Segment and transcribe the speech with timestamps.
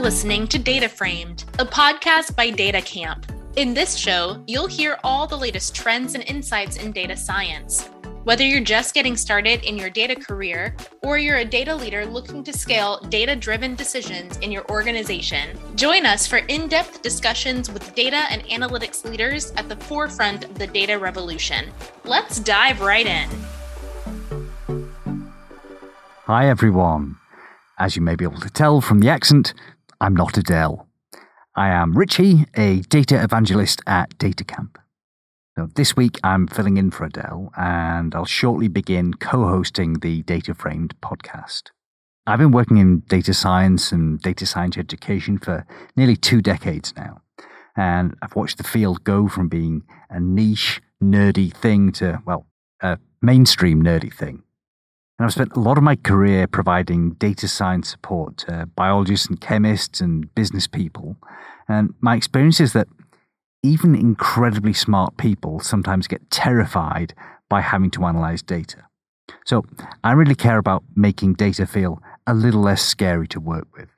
[0.00, 3.24] listening to DataFramed, a podcast by DataCamp.
[3.56, 7.86] In this show, you'll hear all the latest trends and insights in data science.
[8.24, 12.42] Whether you're just getting started in your data career or you're a data leader looking
[12.44, 17.94] to scale data driven decisions in your organization, join us for in depth discussions with
[17.94, 21.68] data and analytics leaders at the forefront of the data revolution.
[22.04, 23.28] Let's dive right in.
[26.24, 27.16] Hi, everyone.
[27.78, 29.54] As you may be able to tell from the accent,
[30.02, 30.88] I'm not Adel.
[31.54, 34.76] I am Richie, a data evangelist at DataCamp.
[35.58, 40.22] So this week I'm filling in for Adel, and I'll shortly begin co hosting the
[40.22, 41.64] DataFramed podcast.
[42.26, 47.20] I've been working in data science and data science education for nearly two decades now,
[47.76, 52.46] and I've watched the field go from being a niche, nerdy thing to, well,
[52.80, 54.44] a mainstream nerdy thing.
[55.20, 59.38] And I've spent a lot of my career providing data science support to biologists and
[59.38, 61.18] chemists and business people.
[61.68, 62.88] And my experience is that
[63.62, 67.12] even incredibly smart people sometimes get terrified
[67.50, 68.86] by having to analyze data.
[69.44, 69.66] So
[70.02, 73.90] I really care about making data feel a little less scary to work with.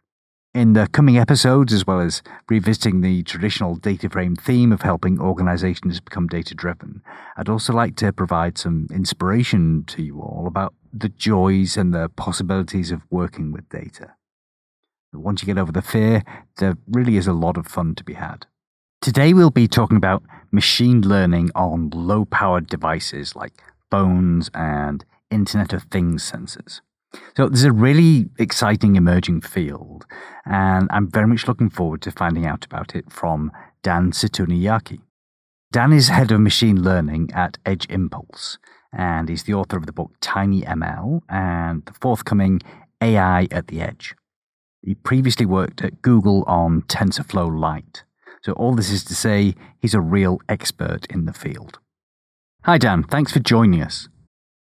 [0.54, 5.18] In the coming episodes, as well as revisiting the traditional data frame theme of helping
[5.18, 7.02] organizations become data driven,
[7.38, 12.10] I'd also like to provide some inspiration to you all about the joys and the
[12.10, 14.12] possibilities of working with data.
[15.14, 16.22] Once you get over the fear,
[16.58, 18.44] there really is a lot of fun to be had.
[19.00, 25.72] Today, we'll be talking about machine learning on low powered devices like phones and Internet
[25.72, 26.82] of Things sensors.
[27.36, 30.06] So, there's a really exciting emerging field,
[30.44, 35.00] and I'm very much looking forward to finding out about it from Dan Situnayake.
[35.70, 38.58] Dan is head of machine learning at Edge Impulse,
[38.92, 42.60] and he's the author of the book TinyML and the forthcoming
[43.00, 44.14] AI at the Edge.
[44.82, 48.04] He previously worked at Google on TensorFlow Lite.
[48.42, 51.78] So, all this is to say, he's a real expert in the field.
[52.64, 53.04] Hi, Dan.
[53.04, 54.08] Thanks for joining us.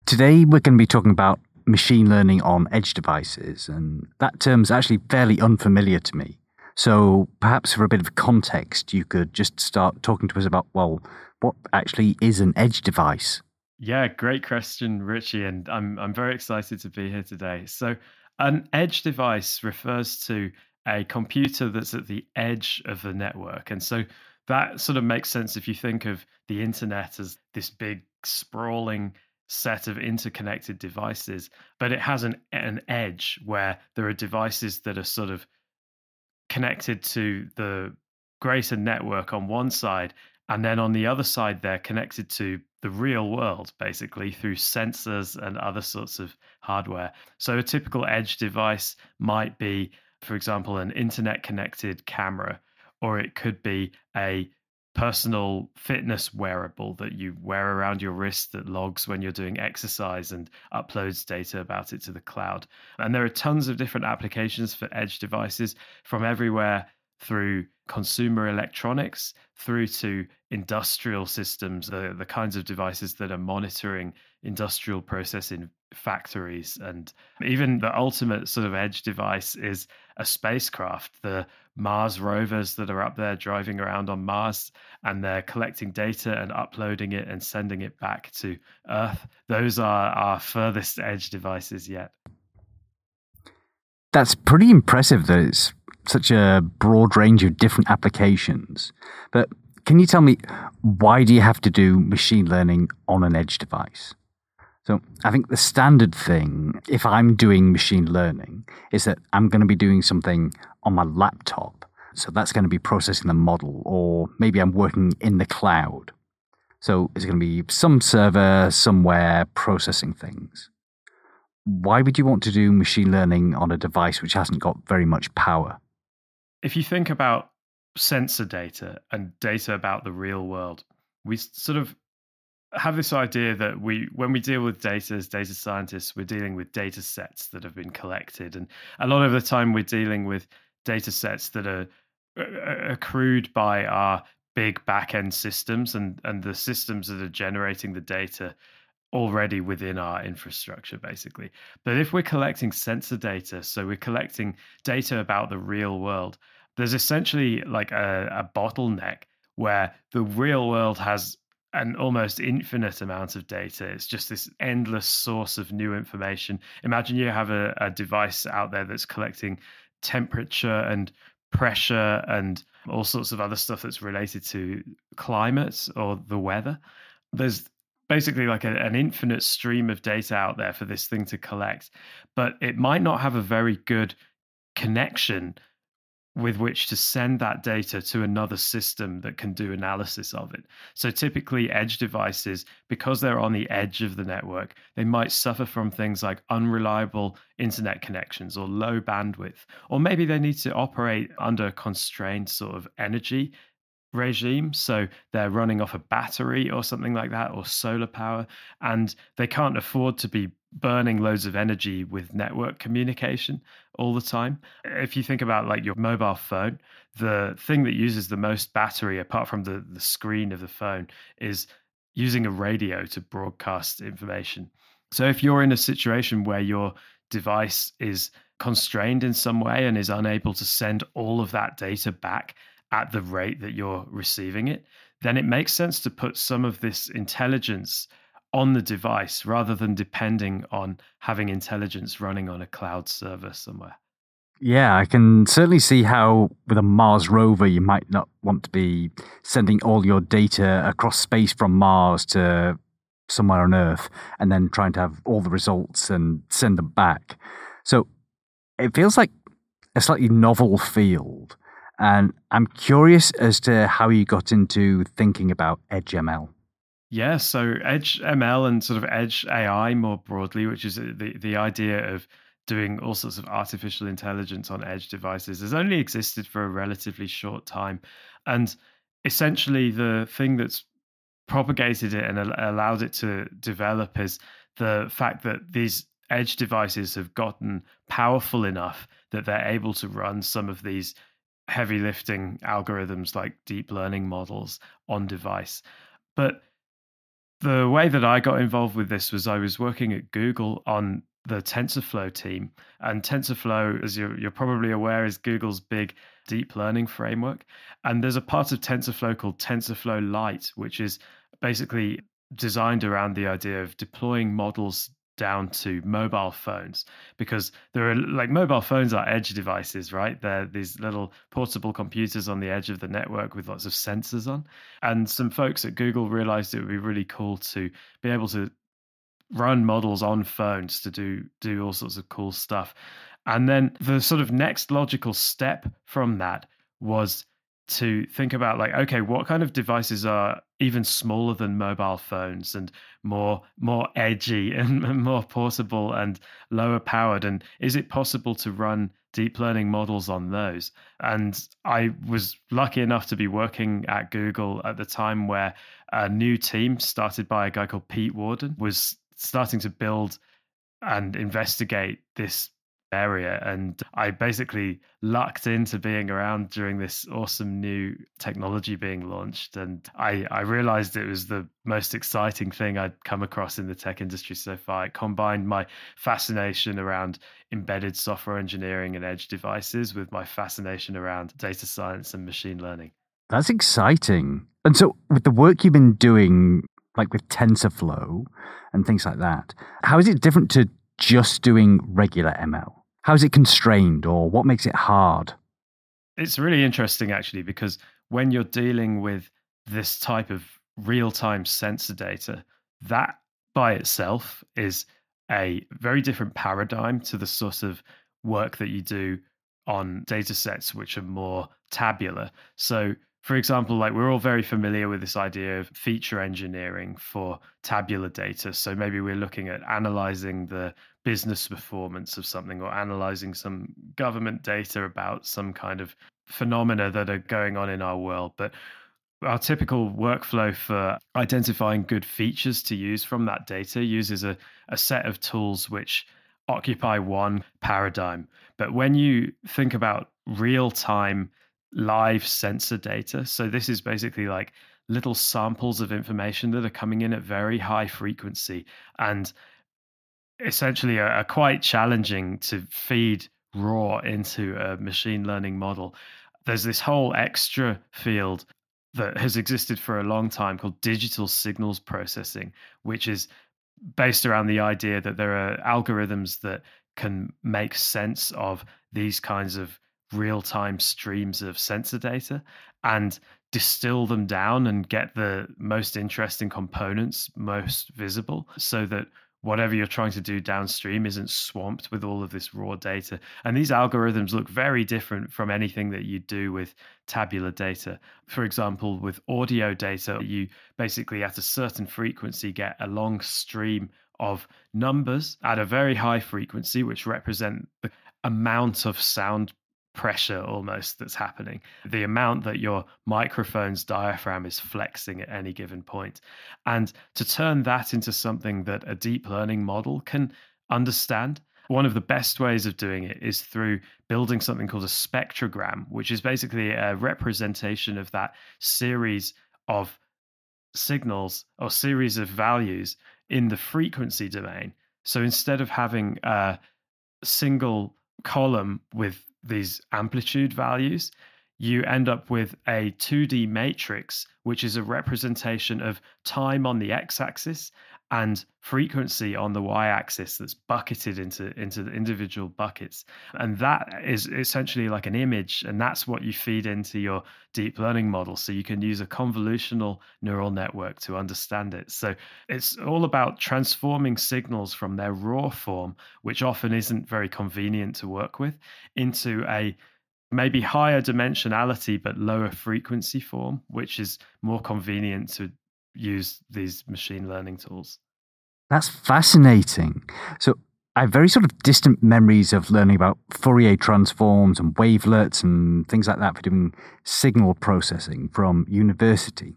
[0.06, 1.40] Today, we're going to be talking about
[1.70, 6.38] machine learning on edge devices, and that term's actually fairly unfamiliar to me.
[6.76, 10.68] So, perhaps for a bit of context, you could just start talking to us about,
[10.74, 11.02] well,
[11.42, 13.42] what actually is an edge device?
[13.80, 17.64] Yeah, great question, Richie, and I'm I'm very excited to be here today.
[17.66, 17.96] So,
[18.40, 20.52] an edge device refers to
[20.88, 23.72] a computer that's at the edge of the network.
[23.72, 24.04] And so
[24.48, 29.14] that sort of makes sense if you think of the internet as this big sprawling
[29.50, 31.50] set of interconnected devices,
[31.80, 35.46] but it has an an edge where there are devices that are sort of
[36.50, 37.96] connected to the
[38.42, 40.14] greater network on one side
[40.48, 45.36] and then on the other side they're connected to the real world basically through sensors
[45.36, 47.12] and other sorts of hardware.
[47.38, 52.60] So a typical edge device might be for example, an internet connected camera,
[53.02, 54.50] or it could be a
[54.96, 60.32] personal fitness wearable that you wear around your wrist that logs when you're doing exercise
[60.32, 62.68] and uploads data about it to the cloud.
[62.98, 66.88] And there are tons of different applications for edge devices from everywhere
[67.20, 74.14] through consumer electronics through to industrial systems, the, the kinds of devices that are monitoring
[74.44, 76.78] industrial process in factories.
[76.82, 77.12] And
[77.44, 79.88] even the ultimate sort of edge device is
[80.20, 84.72] a spacecraft, the Mars rovers that are up there driving around on Mars
[85.04, 88.58] and they're collecting data and uploading it and sending it back to
[88.88, 89.26] Earth.
[89.48, 92.12] Those are our furthest edge devices yet.
[94.12, 95.74] That's pretty impressive that it's
[96.08, 98.92] such a broad range of different applications.
[99.32, 99.50] But
[99.86, 100.38] can you tell me
[100.82, 104.14] why do you have to do machine learning on an edge device?
[104.90, 109.60] So I think the standard thing, if I'm doing machine learning, is that I'm going
[109.60, 110.52] to be doing something
[110.82, 111.86] on my laptop.
[112.16, 116.12] So that's going to be processing the model, or maybe I'm working in the cloud.
[116.80, 120.72] So it's going to be some server somewhere processing things.
[121.66, 125.06] Why would you want to do machine learning on a device which hasn't got very
[125.06, 125.80] much power?
[126.64, 127.52] If you think about
[127.96, 130.84] sensor data and data about the real world,
[131.24, 131.96] we sort of
[132.74, 136.56] have this idea that we when we deal with data as data scientists we're dealing
[136.56, 138.56] with data sets that have been collected.
[138.56, 138.68] And
[139.00, 140.48] a lot of the time we're dealing with
[140.86, 141.88] data sets that are
[142.38, 144.24] accrued by our
[144.56, 148.56] big back-end systems and and the systems that are generating the data
[149.12, 151.50] already within our infrastructure basically.
[151.84, 156.38] But if we're collecting sensor data so we're collecting data about the real world
[156.78, 159.24] there's essentially like a, a bottleneck
[159.56, 161.36] where the real world has
[161.74, 163.86] an almost infinite amount of data.
[163.86, 166.60] It's just this endless source of new information.
[166.84, 169.60] Imagine you have a, a device out there that's collecting
[170.02, 171.12] temperature and
[171.52, 174.84] pressure and all sorts of other stuff that's related to
[175.16, 176.80] climate or the weather.
[177.34, 177.68] There's
[178.08, 181.92] basically like a, an infinite stream of data out there for this thing to collect,
[182.36, 184.16] but it might not have a very good
[184.76, 185.56] connection
[186.36, 190.64] with which to send that data to another system that can do analysis of it.
[190.94, 195.66] So typically, edge devices, because they're on the edge of the network, they might suffer
[195.66, 201.32] from things like unreliable internet connections or low bandwidth, or maybe they need to operate
[201.40, 203.52] under constrained sort of energy
[204.14, 204.74] regime.
[204.74, 208.48] So they're running off a battery or something like that, or solar power,
[208.82, 213.62] and they can't afford to be burning loads of energy with network communication
[213.98, 214.60] all the time.
[214.86, 216.80] If you think about like your mobile phone,
[217.18, 221.08] the thing that uses the most battery, apart from the, the screen of the phone,
[221.40, 221.68] is
[222.14, 224.70] using a radio to broadcast information.
[225.12, 226.94] So if you're in a situation where your
[227.30, 232.12] device is constrained in some way and is unable to send all of that data
[232.12, 232.56] back
[232.92, 234.86] at the rate that you're receiving it,
[235.22, 238.08] then it makes sense to put some of this intelligence
[238.54, 243.96] on the device rather than depending on having intelligence running on a cloud server somewhere.
[244.62, 248.70] Yeah, I can certainly see how with a Mars rover, you might not want to
[248.70, 249.10] be
[249.42, 252.78] sending all your data across space from Mars to
[253.30, 257.40] somewhere on Earth and then trying to have all the results and send them back.
[257.86, 258.08] So
[258.78, 259.32] it feels like
[259.96, 261.56] a slightly novel field.
[261.98, 266.50] And I'm curious as to how you got into thinking about Edge ML.
[267.10, 271.36] Yeah, so Edge ML and sort of Edge AI more broadly, which is uh, the,
[271.38, 272.28] the idea of
[272.68, 277.26] doing all sorts of artificial intelligence on edge devices, has only existed for a relatively
[277.26, 278.00] short time.
[278.46, 278.76] And
[279.26, 280.86] essentially, the thing that's
[281.48, 284.38] propagated it and allowed it to develop is
[284.78, 290.44] the fact that these edge devices have gotten powerful enough that they're able to run
[290.44, 291.16] some of these
[291.68, 295.82] heavy lifting algorithms like deep learning models on device.
[296.36, 296.62] But
[297.62, 301.24] the way that I got involved with this was I was working at Google on
[301.46, 302.72] the TensorFlow team.
[303.00, 306.14] And TensorFlow, as you're, you're, probably aware, is Google's big
[306.48, 307.66] deep learning framework.
[308.04, 311.20] And there's a part of TensorFlow called TensorFlow Lite, which is
[311.62, 312.22] basically
[312.56, 315.10] designed around the idea of deploying models
[315.40, 317.06] down to mobile phones
[317.38, 320.40] because there are like mobile phones are edge devices, right?
[320.40, 324.52] They're these little portable computers on the edge of the network with lots of sensors
[324.52, 324.66] on.
[325.02, 327.90] And some folks at Google realized it would be really cool to
[328.22, 328.70] be able to
[329.54, 332.94] run models on phones to do do all sorts of cool stuff.
[333.46, 336.66] And then the sort of next logical step from that
[337.00, 337.46] was
[337.88, 342.76] to think about like okay what kind of devices are even smaller than mobile phones
[342.76, 342.92] and
[343.24, 346.40] more more edgy and more portable and
[346.72, 347.46] lower powered.
[347.46, 350.92] And is it possible to run deep learning models on those?
[351.20, 355.74] And i was lucky enough to be working at google at the time where
[356.12, 360.40] a new team started by a guy called pete warden was starting to build
[361.02, 362.70] and investigate this
[363.12, 363.60] area.
[363.64, 369.78] And I basically lucked into being around during this awesome new technology being launched.
[369.78, 373.96] And I, I realized it was the most exciting thing I'd come across in the
[373.96, 375.06] tech industry so far.
[375.06, 377.40] It combined my fascination around
[377.72, 383.12] embedded software engineering and edge devices with my fascination around data science and machine learning.
[383.50, 384.68] That's exciting.
[384.86, 386.84] And so, with the work you've been doing,
[387.18, 388.46] like with TensorFlow
[388.94, 392.99] and things like that, how is it different to just doing regular ML?
[393.30, 395.54] How is it constrained or what makes it hard?
[396.36, 399.52] It's really interesting actually because when you're dealing with
[399.86, 400.64] this type of
[400.98, 402.66] real-time sensor data,
[403.04, 403.36] that
[403.76, 405.06] by itself is
[405.52, 408.02] a very different paradigm to the sort of
[408.44, 409.38] work that you do
[409.86, 412.50] on data sets which are more tabular.
[412.78, 417.60] So for example, like we're all very familiar with this idea of feature engineering for
[417.84, 418.74] tabular data.
[418.74, 420.96] So maybe we're looking at analyzing the
[421.30, 426.16] business performance of something or analyzing some government data about some kind of
[426.48, 428.52] phenomena that are going on in our world.
[428.58, 428.74] But
[429.44, 434.58] our typical workflow for identifying good features to use from that data uses a,
[434.88, 436.26] a set of tools which
[436.68, 438.48] occupy one paradigm.
[438.80, 441.52] But when you think about real time
[441.94, 443.46] live sensor data.
[443.46, 444.74] So this is basically like
[445.08, 448.86] little samples of information that are coming in at very high frequency
[449.20, 449.54] and
[450.66, 456.16] essentially are, are quite challenging to feed raw into a machine learning model.
[456.66, 458.66] There's this whole extra field
[459.14, 462.74] that has existed for a long time called digital signals processing,
[463.04, 463.48] which is
[464.16, 466.82] based around the idea that there are algorithms that
[467.16, 470.00] can make sense of these kinds of
[470.34, 472.62] real time streams of sensor data
[473.04, 473.40] and
[473.72, 479.26] distill them down and get the most interesting components most visible so that
[479.62, 483.40] whatever you're trying to do downstream isn't swamped with all of this raw data.
[483.66, 486.96] And these algorithms look very different from anything that you do with
[487.28, 488.20] tabular data.
[488.48, 494.10] For example, with audio data, you basically at a certain frequency get a long stream
[494.40, 498.12] of numbers at a very high frequency, which represent the
[498.44, 499.74] amount of sound
[500.20, 506.04] pressure almost that's happening, the amount that your microphone's diaphragm is flexing at any given
[506.04, 506.42] point.
[506.86, 510.52] And to turn that into something that a deep learning model can
[510.90, 515.08] understand, one of the best ways of doing it is through building something called a
[515.08, 519.54] spectrogram, which is basically a representation of that series
[519.88, 520.20] of
[520.94, 523.16] signals or series of values
[523.50, 524.92] in the frequency domain.
[525.24, 526.78] So instead of having a
[527.42, 531.32] single column with these amplitude values,
[531.78, 537.12] you end up with a 2D matrix, which is a representation of time on the
[537.12, 537.92] x axis
[538.32, 543.26] and frequency on the y axis that's bucketed into, into the individual buckets.
[543.56, 547.44] And that is essentially like an image, and that's what you feed into your
[547.74, 548.56] deep learning model.
[548.56, 552.12] So you can use a convolutional neural network to understand it.
[552.12, 552.36] So
[552.68, 558.28] it's all about transforming signals from their raw form, which often isn't very convenient to
[558.28, 558.78] work with,
[559.16, 559.98] into a
[560.52, 565.72] maybe higher dimensionality but lower frequency form, which is more convenient to
[566.14, 568.20] use these machine learning tools.
[568.90, 570.24] That's fascinating.
[570.60, 570.76] So
[571.16, 576.08] I have very sort of distant memories of learning about Fourier transforms and wavelets and
[576.08, 579.76] things like that for doing signal processing from university.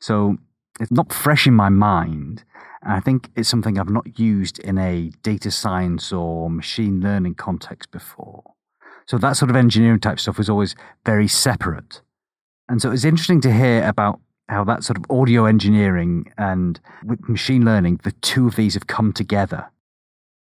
[0.00, 0.36] So
[0.80, 2.44] it's not fresh in my mind.
[2.82, 7.34] And I think it's something I've not used in a data science or machine learning
[7.34, 8.54] context before.
[9.06, 10.74] So that sort of engineering type stuff was always
[11.04, 12.02] very separate.
[12.68, 16.80] And so it's interesting to hear about how that sort of audio engineering and
[17.28, 19.70] machine learning, the two of these have come together.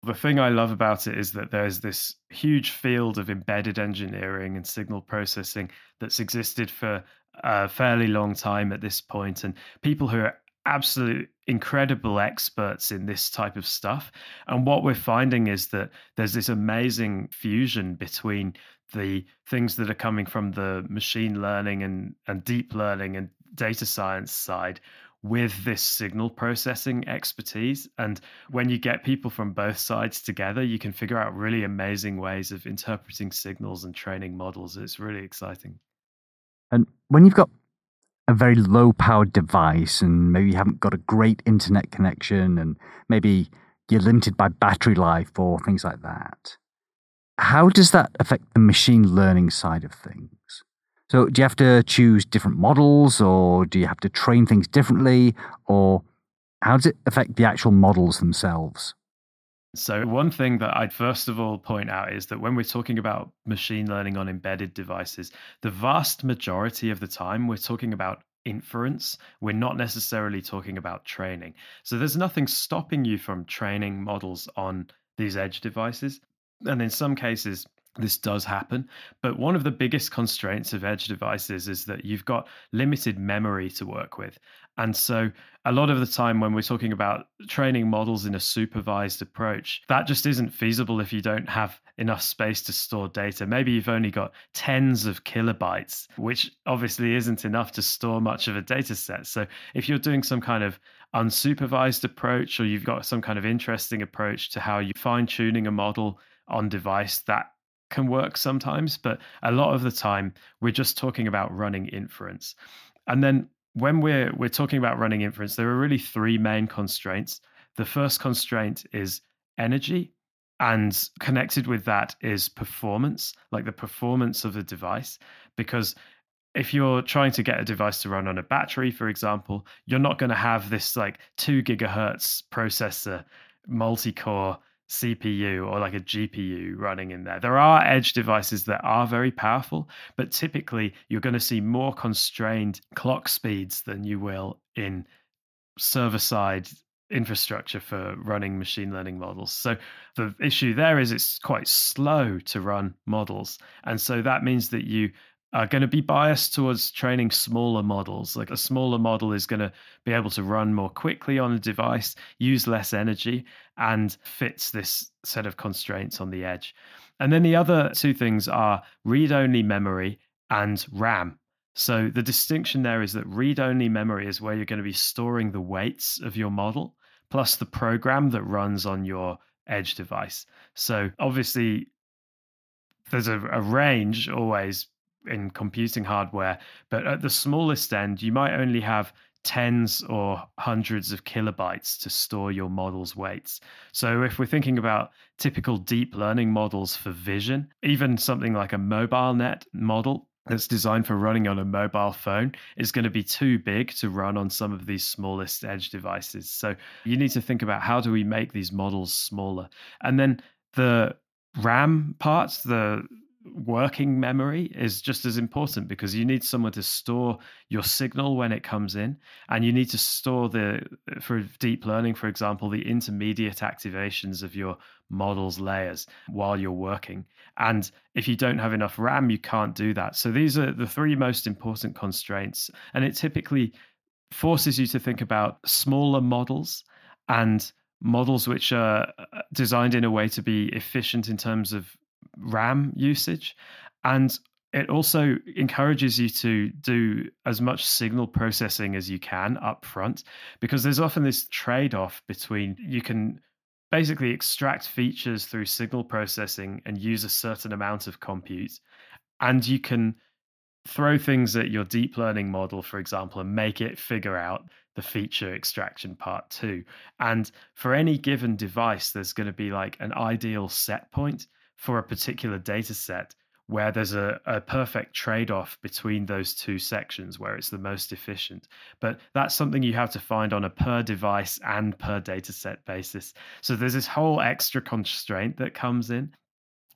[0.04, 4.56] The thing I love about it is that there's this huge field of embedded engineering
[4.56, 7.04] and signal processing that's existed for
[7.44, 13.06] a fairly long time at this point, and people who are absolute incredible experts in
[13.06, 14.12] this type of stuff.
[14.48, 18.54] And what we're finding is that there's this amazing fusion between
[18.94, 23.86] the things that are coming from the machine learning and, and deep learning and data
[23.86, 24.80] science side
[25.22, 27.90] with this signal processing expertise.
[27.98, 32.18] And when you get people from both sides together, you can figure out really amazing
[32.18, 34.78] ways of interpreting signals and training models.
[34.78, 35.80] It's really exciting.
[36.72, 37.50] And when you've got
[38.30, 42.78] a very low powered device and maybe you haven't got a great internet connection and
[43.10, 43.50] maybe
[43.90, 46.56] you're limited by battery life or things like that.
[47.40, 50.30] How does that affect the machine learning side of things?
[51.10, 54.68] So, do you have to choose different models or do you have to train things
[54.68, 55.36] differently
[55.66, 56.04] or
[56.62, 58.94] how does it affect the actual models themselves?
[59.76, 63.00] So, one thing that I'd first of all point out is that when we're talking
[63.00, 68.24] about machine learning on embedded devices, the vast majority of the time we're talking about
[68.46, 69.18] inference.
[69.42, 71.56] We're not necessarily talking about training.
[71.84, 76.20] So, there's nothing stopping you from training models on these edge devices.
[76.66, 77.66] And in some cases,
[78.02, 78.88] this does happen.
[79.22, 83.70] But one of the biggest constraints of edge devices is that you've got limited memory
[83.72, 84.40] to work with.
[84.80, 85.30] And so,
[85.66, 89.82] a lot of the time, when we're talking about training models in a supervised approach,
[89.90, 93.46] that just isn't feasible if you don't have enough space to store data.
[93.46, 98.56] Maybe you've only got tens of kilobytes, which obviously isn't enough to store much of
[98.56, 99.28] a data set.
[99.28, 100.80] So, if you're doing some kind of
[101.14, 105.68] unsupervised approach or you've got some kind of interesting approach to how you fine tuning
[105.68, 107.48] a model on device, that
[107.90, 112.56] can work sometimes, but a lot of the time we're just talking about running inference.
[113.08, 117.42] And then when we're we're talking about running inference, there are really three main constraints.
[117.76, 119.22] The first constraint is
[119.58, 120.12] energy,
[120.60, 125.18] and connected with that is performance, like the performance of the device,
[125.56, 125.96] because
[126.56, 130.00] if you're trying to get a device to run on a battery, for example, you're
[130.00, 133.24] not going to have this like two gigahertz processor
[133.68, 134.58] multi-core
[134.90, 137.40] CPU or like a GPU running in there.
[137.40, 141.94] There are edge devices that are very powerful, but typically you're going to see more
[141.94, 145.06] constrained clock speeds than you will in
[145.78, 146.68] server side
[147.12, 149.52] infrastructure for running machine learning models.
[149.52, 149.78] So
[150.16, 153.58] the issue there is it's quite slow to run models.
[153.84, 155.12] And so that means that you
[155.52, 158.36] are going to be biased towards training smaller models.
[158.36, 159.72] Like a smaller model is going to
[160.06, 163.46] be able to run more quickly on a device, use less energy,
[163.78, 166.76] and fits this set of constraints on the edge.
[167.20, 171.40] And then the other two things are read only memory and RAM.
[171.74, 174.94] So the distinction there is that read only memory is where you're going to be
[174.94, 176.96] storing the weights of your model
[177.30, 179.38] plus the program that runs on your
[179.68, 180.46] edge device.
[180.74, 181.88] So obviously,
[183.12, 184.88] there's a, a range always
[185.28, 186.60] in computing hardware,
[186.90, 192.10] but at the smallest end, you might only have tens or hundreds of kilobytes to
[192.10, 193.62] store your model's weights.
[193.94, 198.78] So if we're thinking about typical deep learning models for vision, even something like a
[198.78, 203.60] MobileNet model that's designed for running on a mobile phone is going to be too
[203.60, 206.50] big to run on some of these smallest edge devices.
[206.50, 209.70] So you need to think about how do we make these models smaller?
[210.02, 210.42] And then
[210.74, 211.16] the
[211.62, 213.04] RAM part, the
[213.46, 217.38] working memory is just as important because you need somewhere to store
[217.70, 219.18] your signal when it comes in
[219.48, 220.82] and you need to store the
[221.22, 224.78] for deep learning for example the intermediate activations of your
[225.10, 227.26] models layers while you're working.
[227.58, 230.16] And if you don't have enough ram you can't do that.
[230.18, 233.74] So these are the three most important constraints and it typically
[234.32, 236.84] forces you to think about smaller models
[237.30, 241.96] and models which are uh, designed in a way to be efficient in terms of
[242.38, 243.56] RAM usage.
[244.04, 244.38] And
[244.72, 250.24] it also encourages you to do as much signal processing as you can up front
[250.60, 253.40] because there's often this trade off between you can
[253.92, 258.80] basically extract features through signal processing and use a certain amount of compute
[259.42, 260.16] and you can
[260.88, 265.02] throw things at your deep learning model for example and make it figure out the
[265.02, 266.84] feature extraction part too
[267.20, 271.48] and for any given device there's going to be like an ideal set point
[271.80, 273.34] for a particular data set
[273.68, 278.12] where there's a, a perfect trade off between those two sections where it's the most
[278.12, 278.68] efficient.
[279.00, 282.84] But that's something you have to find on a per device and per data set
[282.86, 283.34] basis.
[283.62, 286.34] So there's this whole extra constraint that comes in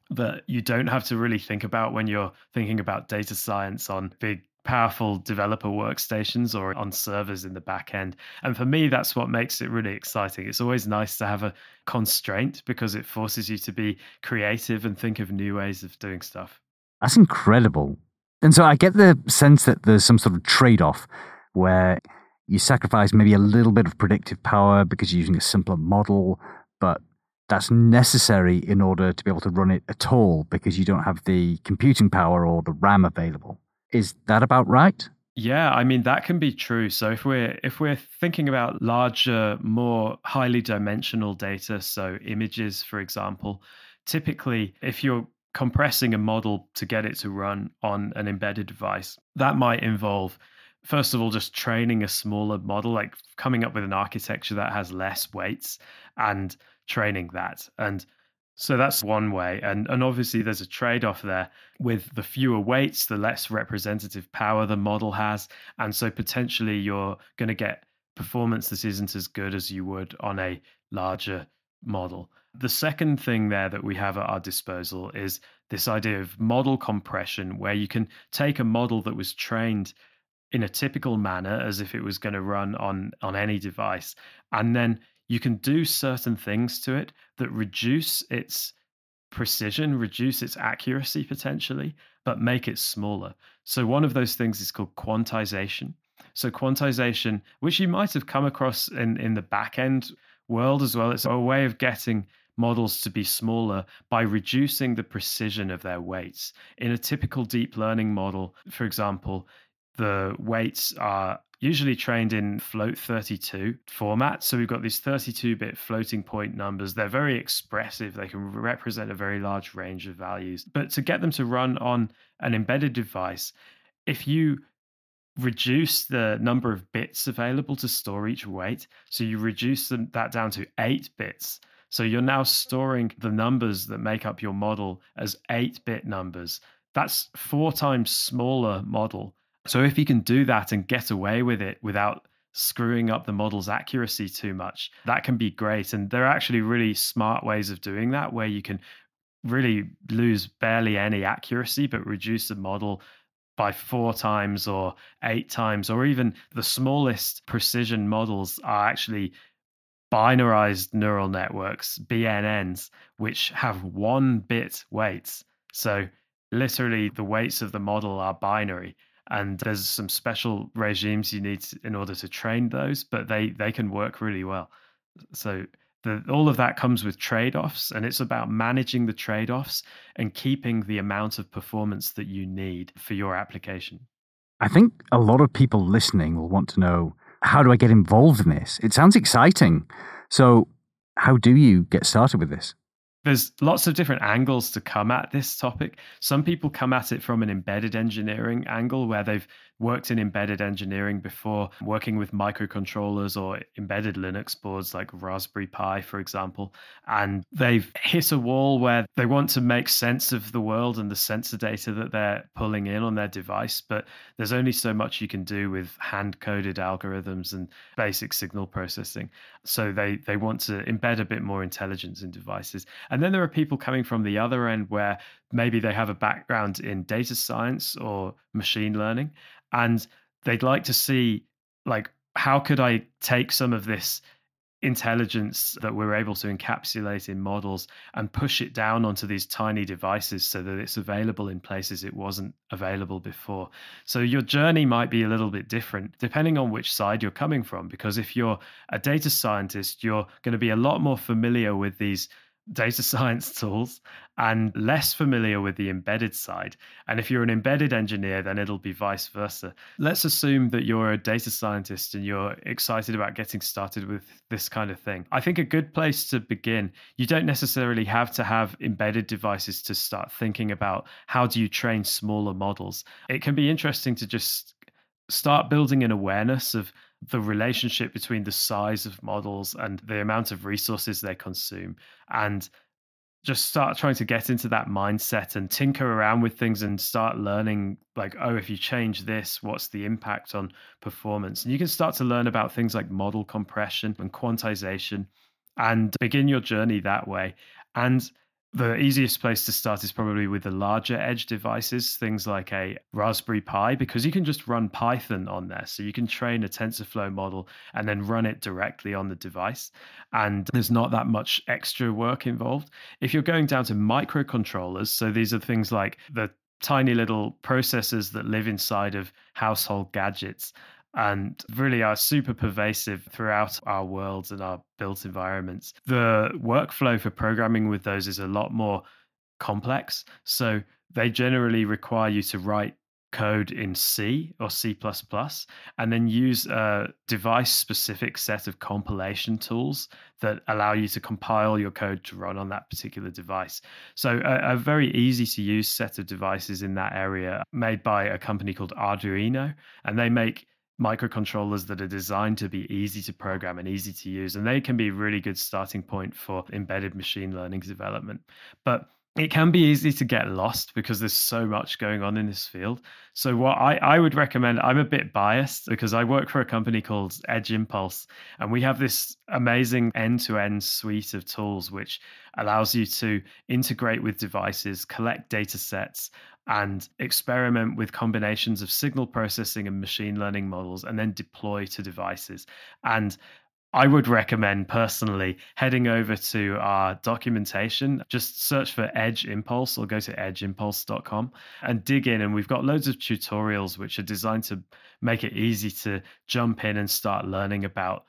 [0.09, 4.13] that you don't have to really think about when you're thinking about data science on
[4.19, 8.15] big powerful developer workstations or on servers in the back end.
[8.43, 10.47] And for me, that's what makes it really exciting.
[10.47, 11.53] It's always nice to have a
[11.85, 16.21] constraint because it forces you to be creative and think of new ways of doing
[16.21, 16.61] stuff.
[17.01, 17.97] That's incredible.
[18.41, 21.07] And so I get the sense that there's some sort of trade off
[21.53, 21.99] where
[22.47, 26.39] you sacrifice maybe a little bit of predictive power because you're using a simpler model,
[26.79, 27.01] but
[27.49, 31.03] that's necessary in order to be able to run it at all because you don't
[31.03, 33.59] have the computing power or the RAM available.
[33.93, 35.07] Is that about right?
[35.35, 36.89] Yeah, I mean that can be true.
[36.89, 42.99] So if we're if we're thinking about larger, more highly dimensional data, so images for
[42.99, 43.63] example,
[44.05, 49.17] typically if you're compressing a model to get it to run on an embedded device,
[49.35, 50.37] that might involve
[50.83, 54.73] first of all just training a smaller model like coming up with an architecture that
[54.73, 55.79] has less weights
[56.17, 57.67] and training that.
[57.77, 58.05] And
[58.55, 59.59] so that's one way.
[59.63, 64.31] And, and obviously, there's a trade off there with the fewer weights, the less representative
[64.31, 65.47] power the model has.
[65.79, 67.85] And so potentially, you're going to get
[68.15, 70.61] performance that isn't as good as you would on a
[70.91, 71.47] larger
[71.83, 72.29] model.
[72.53, 75.39] The second thing there that we have at our disposal is
[75.71, 79.93] this idea of model compression, where you can take a model that was trained
[80.51, 84.13] in a typical manner as if it was going to run on on any device
[84.51, 84.99] and then
[85.33, 88.73] you can do certain things to it that reduce its
[89.31, 93.33] precision, reduce its accuracy potentially, but make it smaller.
[93.63, 95.95] So, one of those things is called quantization.
[96.35, 100.11] So, quantization, which you might have come across in, in the back end
[100.49, 105.03] world as well, it's a way of getting models to be smaller by reducing the
[105.03, 106.53] precision of their weights.
[106.77, 109.47] In a typical deep learning model, for example,
[109.97, 114.43] the weights are usually trained in float 32 format.
[114.43, 116.93] So we've got these 32 bit floating point numbers.
[116.93, 120.65] They're very expressive, they can represent a very large range of values.
[120.65, 123.53] But to get them to run on an embedded device,
[124.05, 124.57] if you
[125.39, 130.33] reduce the number of bits available to store each weight, so you reduce them, that
[130.33, 131.61] down to eight bits.
[131.87, 136.59] So you're now storing the numbers that make up your model as eight bit numbers.
[136.93, 139.33] That's four times smaller model
[139.65, 143.31] so if you can do that and get away with it without screwing up the
[143.31, 145.93] model's accuracy too much, that can be great.
[145.93, 148.79] And there are actually really smart ways of doing that where you can
[149.43, 153.01] really lose barely any accuracy, but reduce the model
[153.55, 159.31] by four times or eight times, or even the smallest precision models are actually
[160.11, 165.43] binarized neural networks, BNNs, which have one bit weights.
[165.71, 166.07] So
[166.51, 168.95] literally the weights of the model are binary
[169.29, 173.71] and there's some special regimes you need in order to train those but they they
[173.71, 174.69] can work really well.
[175.33, 175.65] So
[176.03, 179.83] the, all of that comes with trade-offs and it's about managing the trade-offs
[180.17, 183.99] and keeping the amount of performance that you need for your application.
[184.59, 187.91] I think a lot of people listening will want to know how do i get
[187.91, 188.79] involved in this?
[188.81, 189.85] It sounds exciting.
[190.29, 190.67] So
[191.17, 192.73] how do you get started with this
[193.23, 195.97] there's lots of different angles to come at this topic.
[196.19, 199.47] Some people come at it from an embedded engineering angle where they've
[199.83, 206.01] worked in embedded engineering before, working with microcontrollers or embedded Linux boards like Raspberry Pi,
[206.01, 206.73] for example.
[207.07, 211.11] And they've hit a wall where they want to make sense of the world and
[211.11, 213.81] the sensor data that they're pulling in on their device.
[213.81, 214.05] But
[214.37, 217.67] there's only so much you can do with hand coded algorithms and
[217.97, 219.29] basic signal processing.
[219.65, 222.85] So they, they want to embed a bit more intelligence in devices.
[223.09, 225.17] And then there are people coming from the other end where
[225.51, 229.31] maybe they have a background in data science or machine learning
[229.73, 230.07] and
[230.45, 231.43] they'd like to see
[231.85, 234.21] like how could i take some of this
[234.83, 239.85] intelligence that we're able to encapsulate in models and push it down onto these tiny
[239.85, 243.69] devices so that it's available in places it wasn't available before.
[244.03, 247.63] So your journey might be a little bit different depending on which side you're coming
[247.63, 248.59] from because if you're
[248.89, 252.27] a data scientist you're going to be a lot more familiar with these
[252.71, 254.01] data science tools
[254.37, 256.75] and less familiar with the embedded side.
[257.07, 259.75] And if you're an embedded engineer, then it'll be vice versa.
[259.99, 264.69] Let's assume that you're a data scientist and you're excited about getting started with this
[264.69, 265.27] kind of thing.
[265.31, 269.83] I think a good place to begin, you don't necessarily have to have embedded devices
[269.83, 273.03] to start thinking about how do you train smaller models.
[273.29, 274.73] It can be interesting to just
[275.29, 276.91] start building an awareness of
[277.29, 281.95] the relationship between the size of models and the amount of resources they consume
[282.29, 282.69] and
[283.43, 287.37] just start trying to get into that mindset and tinker around with things and start
[287.37, 291.63] learning like oh if you change this what's the impact on performance?
[291.63, 295.27] And you can start to learn about things like model compression and quantization
[295.77, 297.55] and begin your journey that way.
[297.95, 298.29] And
[298.73, 302.97] the easiest place to start is probably with the larger edge devices, things like a
[303.11, 305.83] Raspberry Pi, because you can just run Python on there.
[305.85, 309.91] So you can train a TensorFlow model and then run it directly on the device.
[310.31, 312.89] And there's not that much extra work involved.
[313.21, 316.49] If you're going down to microcontrollers, so these are things like the
[316.81, 320.73] tiny little processors that live inside of household gadgets
[321.15, 325.93] and really are super pervasive throughout our worlds and our built environments.
[326.05, 329.03] The workflow for programming with those is a lot more
[329.59, 330.25] complex.
[330.43, 330.81] So
[331.13, 332.95] they generally require you to write
[333.33, 334.97] code in C or C
[335.97, 340.07] and then use a device specific set of compilation tools
[340.41, 343.81] that allow you to compile your code to run on that particular device.
[344.15, 348.25] So, a, a, very easy to use set of devices in that area made by
[348.25, 349.73] a company called Arduino,
[350.05, 350.67] and they make
[351.03, 354.55] microcontrollers that are designed to be easy to program and easy to use.
[354.55, 358.41] And they can be a really good starting point for embedded machine learning development.
[358.85, 362.45] But it can be easy to get lost because there's so much going on in
[362.45, 363.01] this field.
[363.33, 366.65] So, what I, I would recommend, I'm a bit biased because I work for a
[366.65, 368.27] company called Edge Impulse,
[368.59, 372.21] and we have this amazing end to end suite of tools which
[372.59, 376.29] allows you to integrate with devices, collect data sets,
[376.67, 382.01] and experiment with combinations of signal processing and machine learning models and then deploy to
[382.01, 382.65] devices.
[383.03, 383.35] And
[383.95, 388.23] I would recommend personally heading over to our documentation.
[388.27, 391.51] Just search for Edge Impulse or go to edgeimpulse.com
[391.83, 392.41] and dig in.
[392.41, 394.81] And we've got loads of tutorials which are designed to
[395.21, 398.25] make it easy to jump in and start learning about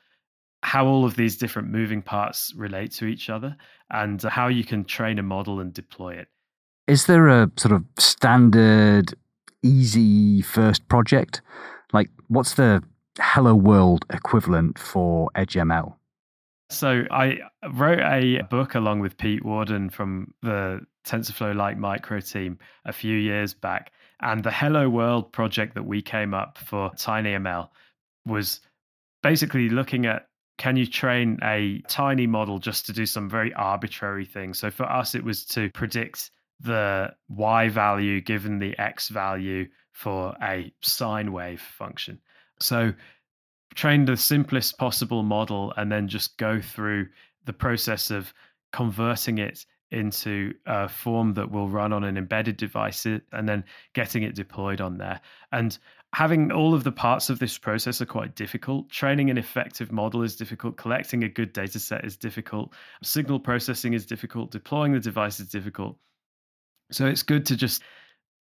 [0.63, 3.57] how all of these different moving parts relate to each other
[3.91, 6.29] and how you can train a model and deploy it.
[6.87, 9.15] Is there a sort of standard,
[9.63, 11.41] easy first project?
[11.93, 12.83] Like, what's the
[13.19, 15.95] Hello World equivalent for EdgeML?
[16.71, 17.39] So I
[17.73, 23.17] wrote a book along with Pete Warden from the TensorFlow Lite Micro team a few
[23.17, 23.93] years back.
[24.21, 27.69] And the Hello World project that we came up for TinyML
[28.27, 28.61] was
[29.23, 34.25] basically looking at can you train a tiny model just to do some very arbitrary
[34.25, 34.59] things?
[34.59, 40.37] So for us, it was to predict the y value given the x value for
[40.43, 42.19] a sine wave function.
[42.61, 42.93] So
[43.75, 47.09] train the simplest possible model and then just go through
[47.45, 48.33] the process of
[48.73, 54.23] converting it into a form that will run on an embedded device and then getting
[54.25, 55.21] it deployed on there.
[55.53, 55.79] And
[56.13, 58.91] having all of the parts of this process are quite difficult.
[58.91, 60.77] Training an effective model is difficult.
[60.77, 62.75] Collecting a good data set is difficult.
[63.03, 64.51] Signal processing is difficult.
[64.51, 65.97] Deploying the device is difficult.
[66.91, 67.83] So it's good to just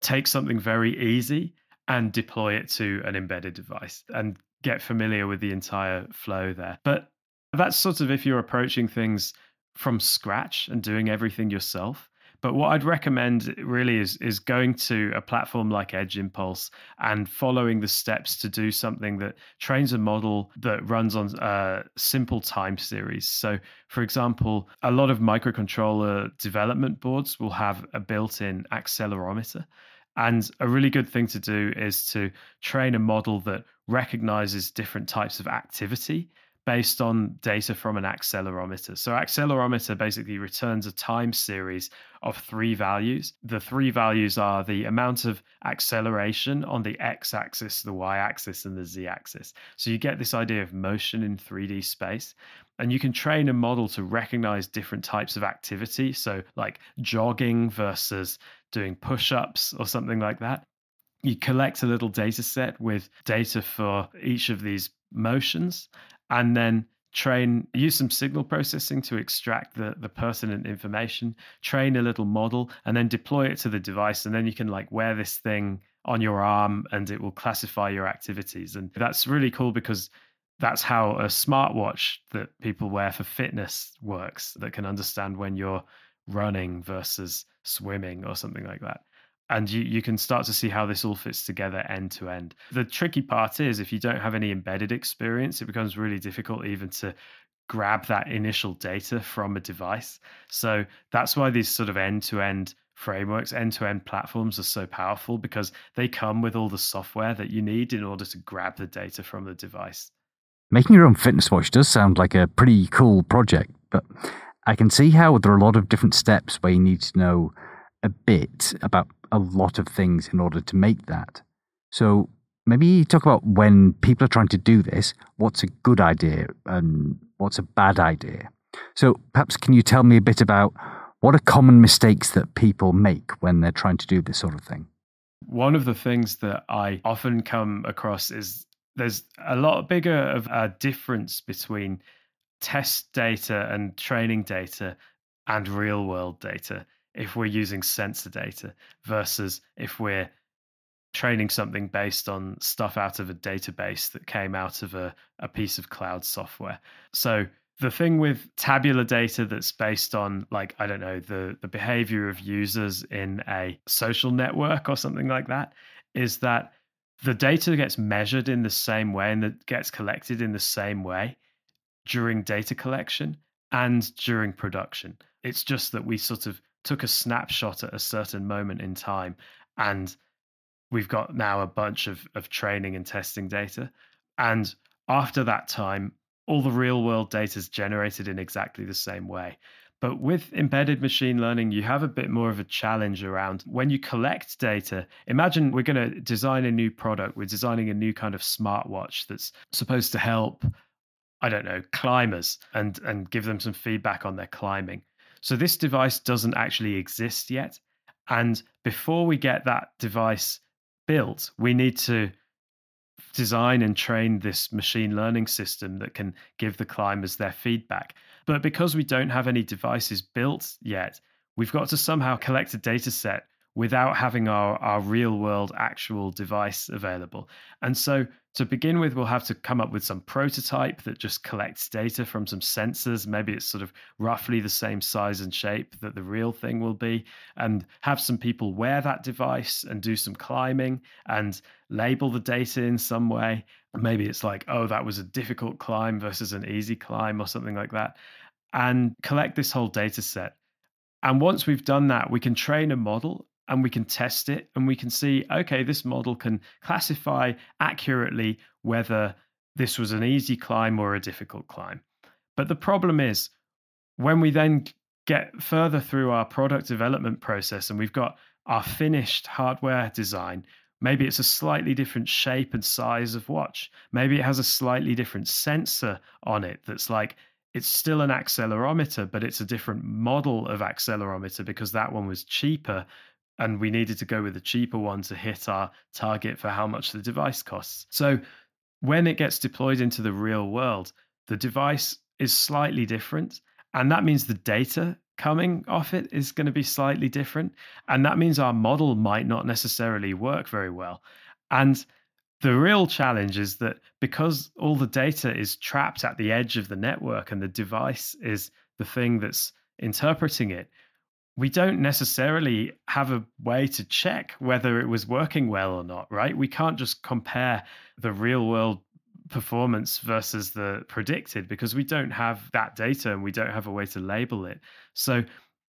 [0.02, 1.56] take something very easy
[1.88, 6.80] and deploy it to an embedded device and get familiar with the entire flow there.
[6.84, 7.10] But
[7.54, 9.34] that's sort of if you're approaching things
[9.76, 12.10] from scratch and doing everything yourself.
[12.48, 17.28] But what I'd recommend really is is going to a platform like Edge Impulse and
[17.28, 22.40] following the steps to do something that trains a model that runs on a simple
[22.40, 23.28] time series.
[23.28, 29.66] So, for example, a lot of microcontroller development boards will have a built-in accelerometer.
[30.16, 32.32] And a really good thing to do is to
[32.62, 36.30] train a model that recognizes different types of activity
[36.68, 38.98] based on data from an accelerometer.
[38.98, 41.90] So, accelerometer basically returns a time series
[42.22, 43.32] of three values.
[43.42, 48.66] The three values are the amount of acceleration on the x axis, the y axis,
[48.66, 49.54] and the z axis.
[49.78, 52.36] So, you get this idea of motion in 3D space.
[52.80, 56.12] And you can train a model to recognize different types of activity.
[56.12, 58.40] So, like jogging versus
[58.74, 60.66] doing push ups or something like that
[61.24, 65.90] you collect a little data set with data for each of these motions
[66.30, 72.02] and then train use some signal processing to extract the the pertinent information train a
[72.02, 75.16] little model and then deploy it to the device and then you can like wear
[75.16, 78.76] this thing on your arm and it will classify your activities.
[78.76, 80.10] And that's really cool because
[80.60, 85.84] that's how a smartwatch that people wear for fitness works that can understand when you're
[86.28, 89.02] running versus swimming or something like that
[89.50, 92.56] and you, you can start to see how this all fits together end to end.
[92.72, 96.66] The tricky part is if you don't have any embedded experience, it becomes really difficult
[96.66, 97.14] even to
[97.70, 100.20] grab that initial data from a device.
[100.50, 104.64] So that's why these sort of end to end frameworks, end to end platforms are
[104.64, 108.38] so powerful because they come with all the software that you need in order to
[108.40, 110.10] grab the data from the device.
[110.72, 114.04] Making your own fitness watch does sound like a pretty cool project, but
[114.66, 117.18] I can see how there are a lot of different steps where you need to
[117.18, 117.54] know
[118.04, 121.42] a bit about a lot of things in order to make that.
[121.92, 122.30] So
[122.66, 127.18] maybe talk about when people are trying to do this, what's a good idea and
[127.38, 128.50] what's a bad idea.
[128.96, 130.74] So perhaps can you tell me a bit about
[131.22, 134.62] what are common mistakes that people make when they're trying to do this sort of
[134.62, 134.88] thing?
[135.46, 140.48] One of the things that I often come across is there's a lot bigger of
[140.48, 142.02] a difference between
[142.60, 144.98] test data and training data
[145.48, 146.86] and real world data
[147.18, 148.74] if we're using sensor data
[149.06, 150.30] versus if we're
[151.14, 155.48] training something based on stuff out of a database that came out of a, a
[155.48, 156.80] piece of cloud software.
[157.14, 157.48] So
[157.80, 162.28] the thing with tabular data that's based on like i don't know the the behavior
[162.28, 165.74] of users in a social network or something like that
[166.16, 166.74] is that
[167.24, 171.04] the data gets measured in the same way and that gets collected in the same
[171.04, 171.36] way
[172.06, 173.38] during data collection
[173.72, 178.48] and during production it's just that we sort of took a snapshot at a certain
[178.48, 179.36] moment in time
[179.78, 180.16] and
[180.90, 183.92] we've got now a bunch of, of training and testing data
[184.38, 184.74] and
[185.10, 186.14] after that time
[186.48, 189.58] all the real world data is generated in exactly the same way
[190.00, 193.90] but with embedded machine learning, you have a bit more of a challenge around when
[193.90, 195.08] you collect data.
[195.26, 197.36] Imagine we're going to design a new product.
[197.36, 200.64] We're designing a new kind of smartwatch that's supposed to help,
[201.42, 205.02] I don't know, climbers and, and give them some feedback on their climbing.
[205.42, 207.80] So this device doesn't actually exist yet.
[208.30, 210.60] And before we get that device
[211.08, 212.30] built, we need to
[213.34, 218.16] design and train this machine learning system that can give the climbers their feedback.
[218.46, 221.20] But because we don't have any devices built yet,
[221.56, 223.44] we've got to somehow collect a data set
[223.78, 227.48] without having our, our real world actual device available.
[227.84, 231.44] And so to begin with, we'll have to come up with some prototype that just
[231.44, 233.28] collects data from some sensors.
[233.28, 236.96] Maybe it's sort of roughly the same size and shape that the real thing will
[236.96, 241.62] be, and have some people wear that device and do some climbing and
[241.92, 243.64] label the data in some way.
[243.94, 247.76] Maybe it's like, oh, that was a difficult climb versus an easy climb or something
[247.76, 248.18] like that.
[248.74, 250.56] And collect this whole data set.
[251.22, 254.70] And once we've done that, we can train a model and we can test it
[254.76, 259.36] and we can see okay this model can classify accurately whether
[259.76, 262.02] this was an easy climb or a difficult climb.
[262.56, 263.50] But the problem is
[264.16, 264.86] when we then
[265.26, 270.66] get further through our product development process and we've got our finished hardware design
[271.02, 273.92] maybe it's a slightly different shape and size of watch.
[274.12, 277.36] Maybe it has a slightly different sensor on it that's like
[277.74, 282.44] it's still an accelerometer, but it's a different model of accelerometer because that one was
[282.44, 283.06] cheaper
[283.60, 286.88] and we needed to go with a cheaper one to hit our target for how
[286.88, 288.06] much the device costs.
[288.10, 288.40] So
[289.02, 291.12] when it gets deployed into the real world,
[291.48, 293.62] the device is slightly different.
[293.94, 297.74] And that means the data coming off it is going to be slightly different.
[298.08, 301.22] And that means our model might not necessarily work very well.
[301.72, 302.04] And
[302.62, 306.88] the real challenge is that because all the data is trapped at the edge of
[306.88, 310.90] the network and the device is the thing that's interpreting it,
[311.58, 316.32] we don't necessarily have a way to check whether it was working well or not,
[316.32, 316.56] right?
[316.56, 317.84] We can't just compare
[318.20, 319.00] the real world
[319.50, 323.92] performance versus the predicted because we don't have that data and we don't have a
[323.92, 324.80] way to label it.
[325.14, 325.44] So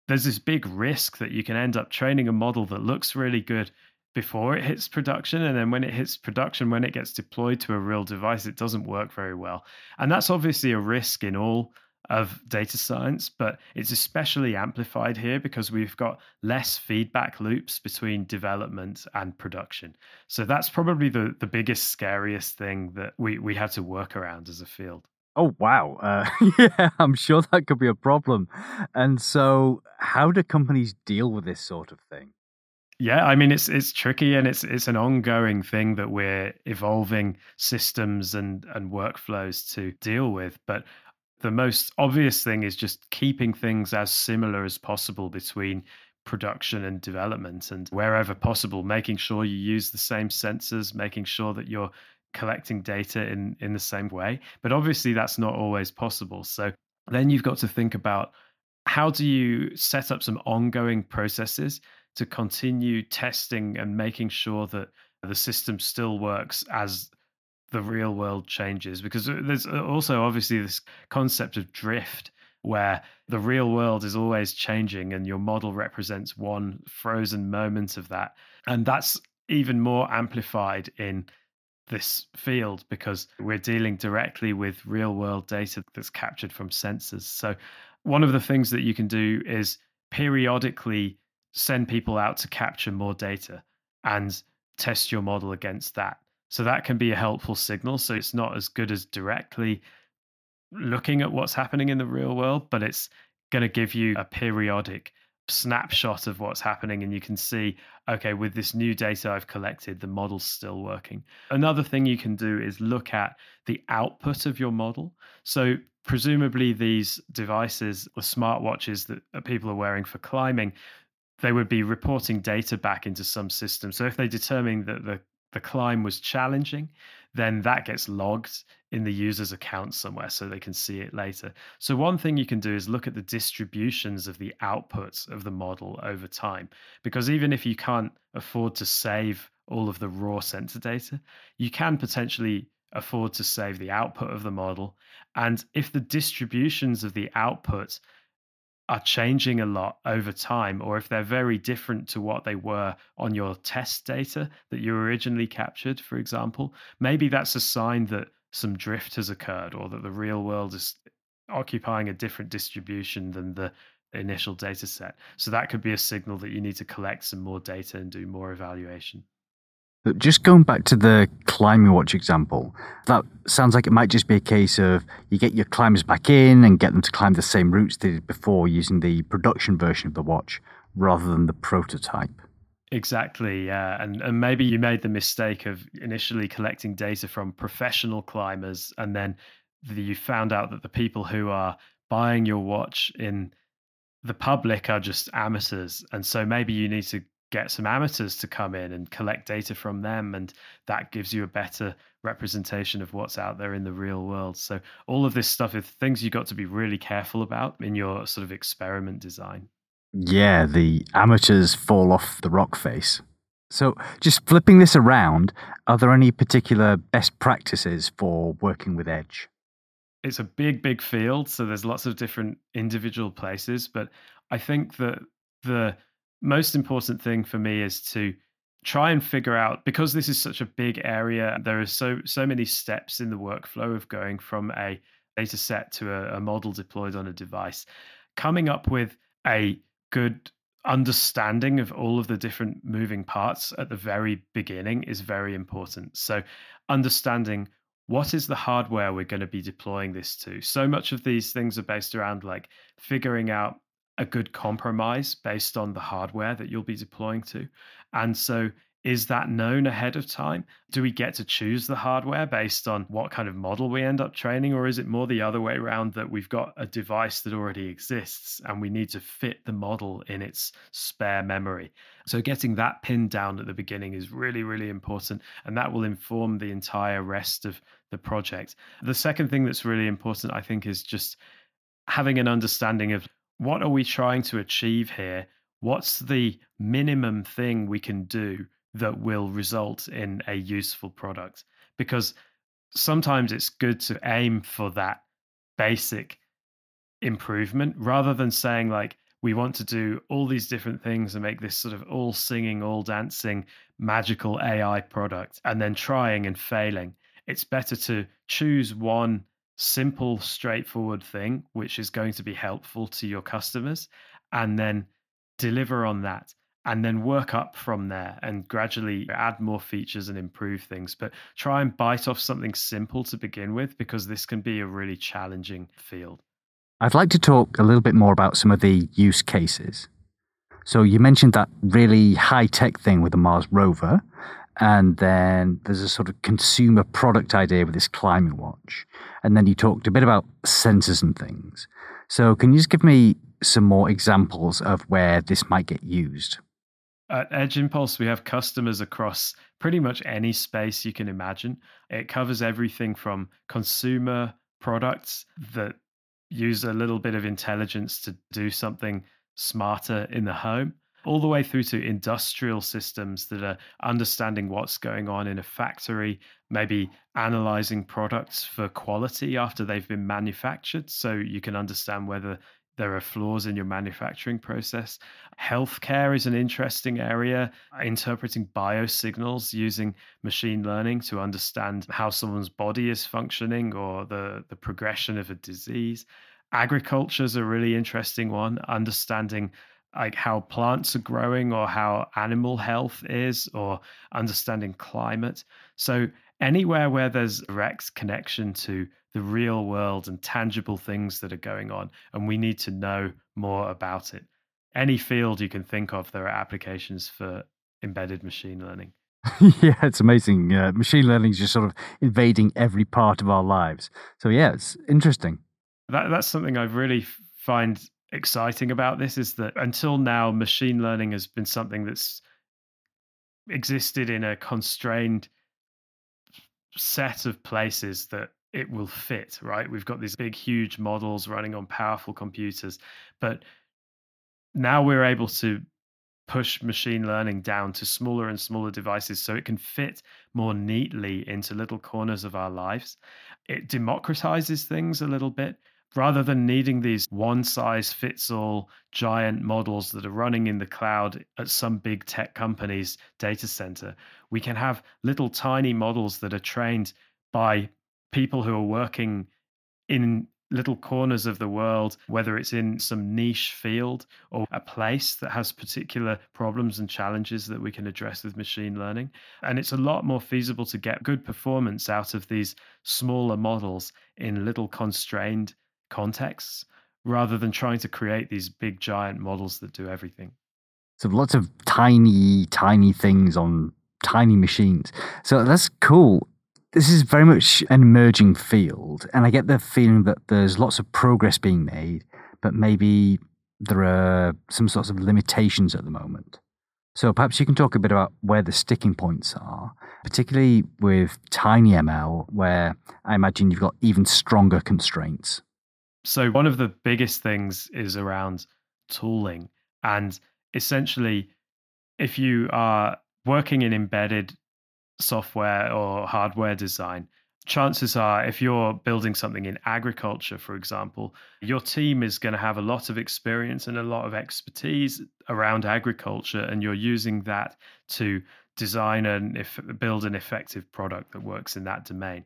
[0.06, 3.40] there's this big risk that you can end up training a model that looks really
[3.40, 3.70] good
[4.14, 7.74] before it hits production and then when it hits production when it gets deployed to
[7.74, 9.64] a real device it doesn't work very well
[9.98, 11.72] and that's obviously a risk in all
[12.10, 18.24] of data science, but it's especially amplified here because we've got less feedback loops between
[18.24, 19.94] development and production.
[20.26, 24.48] So that's probably the, the biggest, scariest thing that we, we have to work around
[24.48, 25.04] as a field.
[25.36, 25.98] Oh, wow.
[26.02, 28.48] Uh, yeah, I'm sure that could be a problem.
[28.94, 32.30] And so, how do companies deal with this sort of thing?
[33.00, 37.36] Yeah, I mean it's it's tricky and it's it's an ongoing thing that we're evolving
[37.56, 40.58] systems and and workflows to deal with.
[40.66, 40.82] But
[41.40, 45.84] the most obvious thing is just keeping things as similar as possible between
[46.24, 51.54] production and development and wherever possible making sure you use the same sensors making sure
[51.54, 51.90] that you're
[52.34, 54.38] collecting data in in the same way.
[54.62, 56.44] But obviously that's not always possible.
[56.44, 56.72] So
[57.10, 58.32] then you've got to think about
[58.86, 61.80] how do you set up some ongoing processes
[62.16, 64.88] to continue testing and making sure that
[65.22, 67.10] the system still works as
[67.70, 72.30] the real world changes because there's uh, also obviously this concept of drift
[72.62, 78.08] where the real world is always changing and your model represents one frozen moment of
[78.08, 78.34] that.
[78.66, 81.26] And that's even more amplified in
[81.88, 87.22] this field because we're dealing directly with real world data that's captured from sensors.
[87.22, 87.54] So
[88.02, 89.78] one of the things that you can do is
[90.10, 91.18] periodically
[91.52, 93.62] send people out to capture more data
[94.04, 94.42] and
[94.76, 97.98] test your model against that so that can be a helpful signal.
[97.98, 99.82] So it's not as good as directly
[100.72, 103.08] looking at what's happening in the real world, but it's
[103.50, 105.12] going to give you a periodic
[105.50, 107.74] snapshot of what's happening and you can see
[108.08, 111.24] okay with this new data i've collected the model's still working.
[111.50, 115.14] Another thing you can do is look at the output of your model.
[115.44, 120.72] So presumably these devices the smartwatches that uh, people are wearing for climbing
[121.40, 123.92] they would be reporting data back into some system.
[123.92, 125.20] So if they determine that the
[125.52, 126.88] the climb was challenging,
[127.34, 131.52] then that gets logged in the user's account somewhere so they can see it later.
[131.78, 135.44] So, one thing you can do is look at the distributions of the outputs of
[135.44, 136.68] the model over time.
[137.02, 141.20] Because even if you can't afford to save all of the raw sensor data,
[141.58, 144.96] you can potentially afford to save the output of the model.
[145.36, 148.00] And if the distributions of the output
[148.88, 152.96] are changing a lot over time, or if they're very different to what they were
[153.18, 158.28] on your test data that you originally captured, for example, maybe that's a sign that
[158.50, 160.96] some drift has occurred or that the real world is
[161.50, 163.70] occupying a different distribution than the
[164.14, 165.16] initial data set.
[165.36, 168.10] So that could be a signal that you need to collect some more data and
[168.10, 169.22] do more evaluation.
[170.16, 172.74] Just going back to the climbing watch example,
[173.06, 176.30] that sounds like it might just be a case of you get your climbers back
[176.30, 179.76] in and get them to climb the same routes they did before using the production
[179.76, 180.62] version of the watch
[180.94, 182.30] rather than the prototype.
[182.90, 184.02] Exactly, yeah.
[184.02, 189.14] And and maybe you made the mistake of initially collecting data from professional climbers and
[189.14, 189.36] then
[189.82, 191.76] you found out that the people who are
[192.08, 193.52] buying your watch in
[194.24, 198.46] the public are just amateurs and so maybe you need to get some amateurs to
[198.46, 200.52] come in and collect data from them and
[200.86, 204.56] that gives you a better representation of what's out there in the real world.
[204.56, 207.94] So all of this stuff is things you've got to be really careful about in
[207.94, 209.68] your sort of experiment design.
[210.12, 213.22] Yeah the amateurs fall off the rock face.
[213.70, 215.52] So just flipping this around
[215.86, 219.48] are there any particular best practices for working with edge?
[220.24, 224.08] It's a big big field so there's lots of different individual places but
[224.50, 225.20] i think that
[225.62, 225.96] the
[226.40, 228.34] most important thing for me is to
[228.84, 232.46] try and figure out because this is such a big area there are so so
[232.46, 235.00] many steps in the workflow of going from a
[235.38, 237.86] data set to a, a model deployed on a device.
[238.36, 239.16] Coming up with
[239.46, 239.78] a
[240.10, 240.50] good
[240.84, 246.16] understanding of all of the different moving parts at the very beginning is very important.
[246.16, 246.42] So
[246.88, 247.68] understanding
[248.06, 250.60] what is the hardware we're going to be deploying this to.
[250.60, 252.68] So much of these things are based around like
[252.98, 253.76] figuring out
[254.18, 257.68] a good compromise based on the hardware that you'll be deploying to.
[258.12, 258.70] And so
[259.04, 260.64] is that known ahead of time?
[260.90, 264.20] Do we get to choose the hardware based on what kind of model we end
[264.20, 264.74] up training?
[264.74, 267.86] Or is it more the other way around that we've got a device that already
[267.86, 271.92] exists and we need to fit the model in its spare memory?
[272.26, 275.42] So, getting that pinned down at the beginning is really, really important.
[275.64, 278.74] And that will inform the entire rest of the project.
[279.02, 281.36] The second thing that's really important, I think, is just
[282.08, 283.28] having an understanding of
[283.58, 285.46] what are we trying to achieve here?
[285.80, 291.64] What's the minimum thing we can do that will result in a useful product?
[291.98, 292.34] Because
[292.90, 295.22] sometimes it's good to aim for that
[295.76, 296.38] basic
[297.22, 301.60] improvement rather than saying, like, we want to do all these different things and make
[301.60, 303.64] this sort of all singing, all dancing,
[303.98, 307.14] magical AI product and then trying and failing.
[307.46, 309.44] It's better to choose one
[309.78, 314.08] simple, straightforward thing, which is going to be helpful to your customers,
[314.52, 315.06] and then
[315.56, 316.52] deliver on that.
[316.84, 321.14] And then work up from there and gradually add more features and improve things.
[321.14, 324.86] But try and bite off something simple to begin with because this can be a
[324.86, 326.40] really challenging field.
[327.02, 330.08] I'd like to talk a little bit more about some of the use cases.
[330.86, 334.22] So, you mentioned that really high tech thing with the Mars rover,
[334.80, 339.06] and then there's a sort of consumer product idea with this climate watch.
[339.42, 341.88] And then you talked a bit about sensors and things.
[342.28, 346.58] So, can you just give me some more examples of where this might get used?
[347.30, 351.78] At Edge Impulse, we have customers across pretty much any space you can imagine.
[352.08, 355.94] It covers everything from consumer products that
[356.50, 359.24] use a little bit of intelligence to do something
[359.56, 360.94] smarter in the home
[361.28, 365.62] all the way through to industrial systems that are understanding what's going on in a
[365.62, 372.58] factory, maybe analyzing products for quality after they've been manufactured so you can understand whether
[372.96, 375.18] there are flaws in your manufacturing process.
[375.60, 377.70] Healthcare is an interesting area,
[378.02, 384.76] interpreting biosignals using machine learning to understand how someone's body is functioning or the, the
[384.76, 386.24] progression of a disease.
[386.72, 389.70] Agriculture is a really interesting one, understanding
[390.14, 394.00] like how plants are growing or how animal health is or
[394.32, 395.64] understanding climate.
[395.96, 396.28] So
[396.60, 401.90] anywhere where there's direct connection to the real world and tangible things that are going
[401.90, 404.44] on and we need to know more about it.
[404.94, 407.64] Any field you can think of there are applications for
[408.02, 409.12] embedded machine learning.
[409.82, 410.72] yeah, it's amazing.
[410.72, 414.10] Uh, machine learning is just sort of invading every part of our lives.
[414.38, 415.58] So yeah, it's interesting.
[416.08, 418.00] That that's something I really find
[418.32, 422.42] exciting about this is that until now, machine learning has been something that's
[423.70, 425.48] existed in a constrained
[426.96, 429.90] set of places that it will fit, right?
[429.90, 432.98] We've got these big, huge models running on powerful computers,
[433.40, 433.64] but
[434.74, 435.80] now we're able to
[436.46, 440.22] push machine learning down to smaller and smaller devices so it can fit
[440.54, 443.18] more neatly into little corners of our lives.
[443.68, 445.76] It democratizes things a little bit
[446.16, 450.86] rather than needing these one size fits all giant models that are running in the
[450.86, 454.16] cloud at some big tech company's data center,
[454.50, 457.12] we can have little tiny models that are trained
[457.52, 457.88] by
[458.32, 459.46] people who are working
[460.08, 465.34] in little corners of the world, whether it's in some niche field or a place
[465.36, 469.30] that has particular problems and challenges that we can address with machine learning.
[469.62, 474.12] And it's a lot more feasible to get good performance out of these smaller models
[474.36, 475.74] in little constrained
[476.08, 476.84] contexts
[477.24, 480.52] rather than trying to create these big giant models that do everything.
[481.18, 483.92] So lots of tiny, tiny things on
[484.22, 485.12] tiny machines.
[485.44, 486.46] So that's cool.
[486.92, 490.98] This is very much an emerging field, and I get the feeling that there's lots
[490.98, 492.24] of progress being made,
[492.62, 493.38] but maybe
[493.78, 496.58] there are some sorts of limitations at the moment.
[497.14, 499.92] So perhaps you can talk a bit about where the sticking points are,
[500.24, 505.62] particularly with TinyML, where I imagine you've got even stronger constraints.
[506.28, 508.66] So, one of the biggest things is around
[509.08, 509.70] tooling.
[510.02, 510.38] And
[510.74, 511.48] essentially,
[512.18, 513.16] if you are
[513.46, 514.52] working in embedded
[515.22, 517.28] software or hardware design,
[517.64, 522.58] chances are if you're building something in agriculture, for example, your team is going to
[522.58, 527.40] have a lot of experience and a lot of expertise around agriculture, and you're using
[527.44, 527.74] that
[528.08, 528.42] to
[528.76, 532.44] design and if, build an effective product that works in that domain.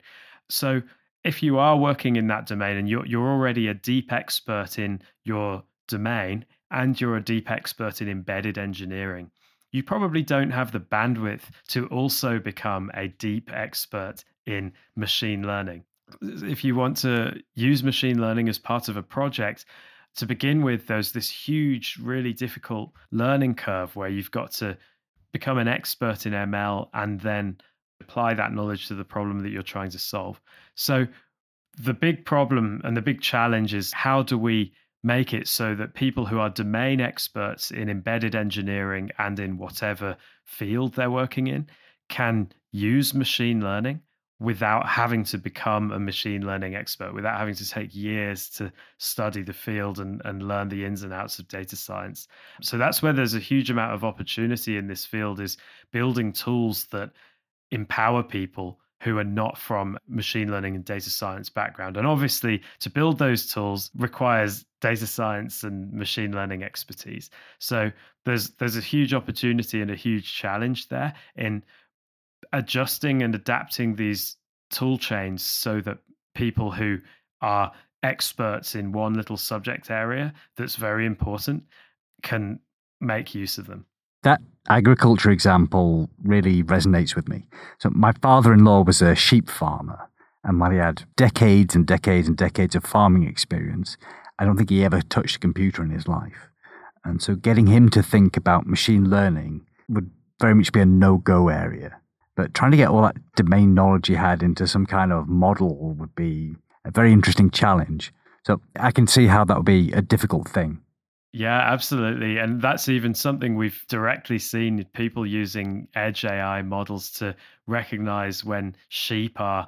[0.48, 0.82] So,
[1.24, 5.00] if you are working in that domain and you're you're already a deep expert in
[5.24, 9.30] your domain and you're a deep expert in embedded engineering,
[9.72, 15.84] you probably don't have the bandwidth to also become a deep expert in machine learning.
[16.20, 19.64] If you want to use machine learning as part of a project,
[20.16, 24.76] to begin with, there's this huge, really difficult learning curve where you've got to
[25.32, 27.56] become an expert in ML and then
[28.02, 30.40] apply that knowledge to the problem that you're trying to solve.
[30.74, 31.06] So,
[31.78, 35.94] the big problem and the big challenge is how do we make it so that
[35.94, 41.66] people who are domain experts in embedded engineering and in whatever field they're working in
[42.08, 44.00] can use machine learning
[44.42, 49.40] without having to become a machine learning expert, without having to take years to study
[49.40, 52.26] the field and, and learn the ins and outs of data science.
[52.60, 55.58] So that's where there's a huge amount of opportunity in this field is
[55.92, 57.10] building tools that
[57.72, 61.96] empower people who are not from machine learning and data science background.
[61.96, 67.30] And obviously, to build those tools requires data science and machine learning expertise.
[67.58, 67.90] So
[68.24, 71.64] there's there's a huge opportunity and a huge challenge there in
[72.52, 74.36] adjusting and adapting these
[74.70, 75.98] tool chains so that
[76.34, 76.98] people who
[77.40, 77.72] are
[78.04, 81.64] experts in one little subject area that's very important
[82.22, 82.60] can
[83.00, 83.84] make use of them.
[84.22, 87.46] That agriculture example really resonates with me.
[87.78, 90.08] So, my father in law was a sheep farmer,
[90.44, 93.96] and while he had decades and decades and decades of farming experience,
[94.38, 96.50] I don't think he ever touched a computer in his life.
[97.04, 100.10] And so, getting him to think about machine learning would
[100.40, 101.98] very much be a no go area.
[102.36, 105.94] But trying to get all that domain knowledge he had into some kind of model
[105.94, 106.54] would be
[106.84, 108.12] a very interesting challenge.
[108.44, 110.81] So I can see how that would be a difficult thing.
[111.32, 112.36] Yeah, absolutely.
[112.36, 117.34] And that's even something we've directly seen people using edge AI models to
[117.66, 119.66] recognize when sheep are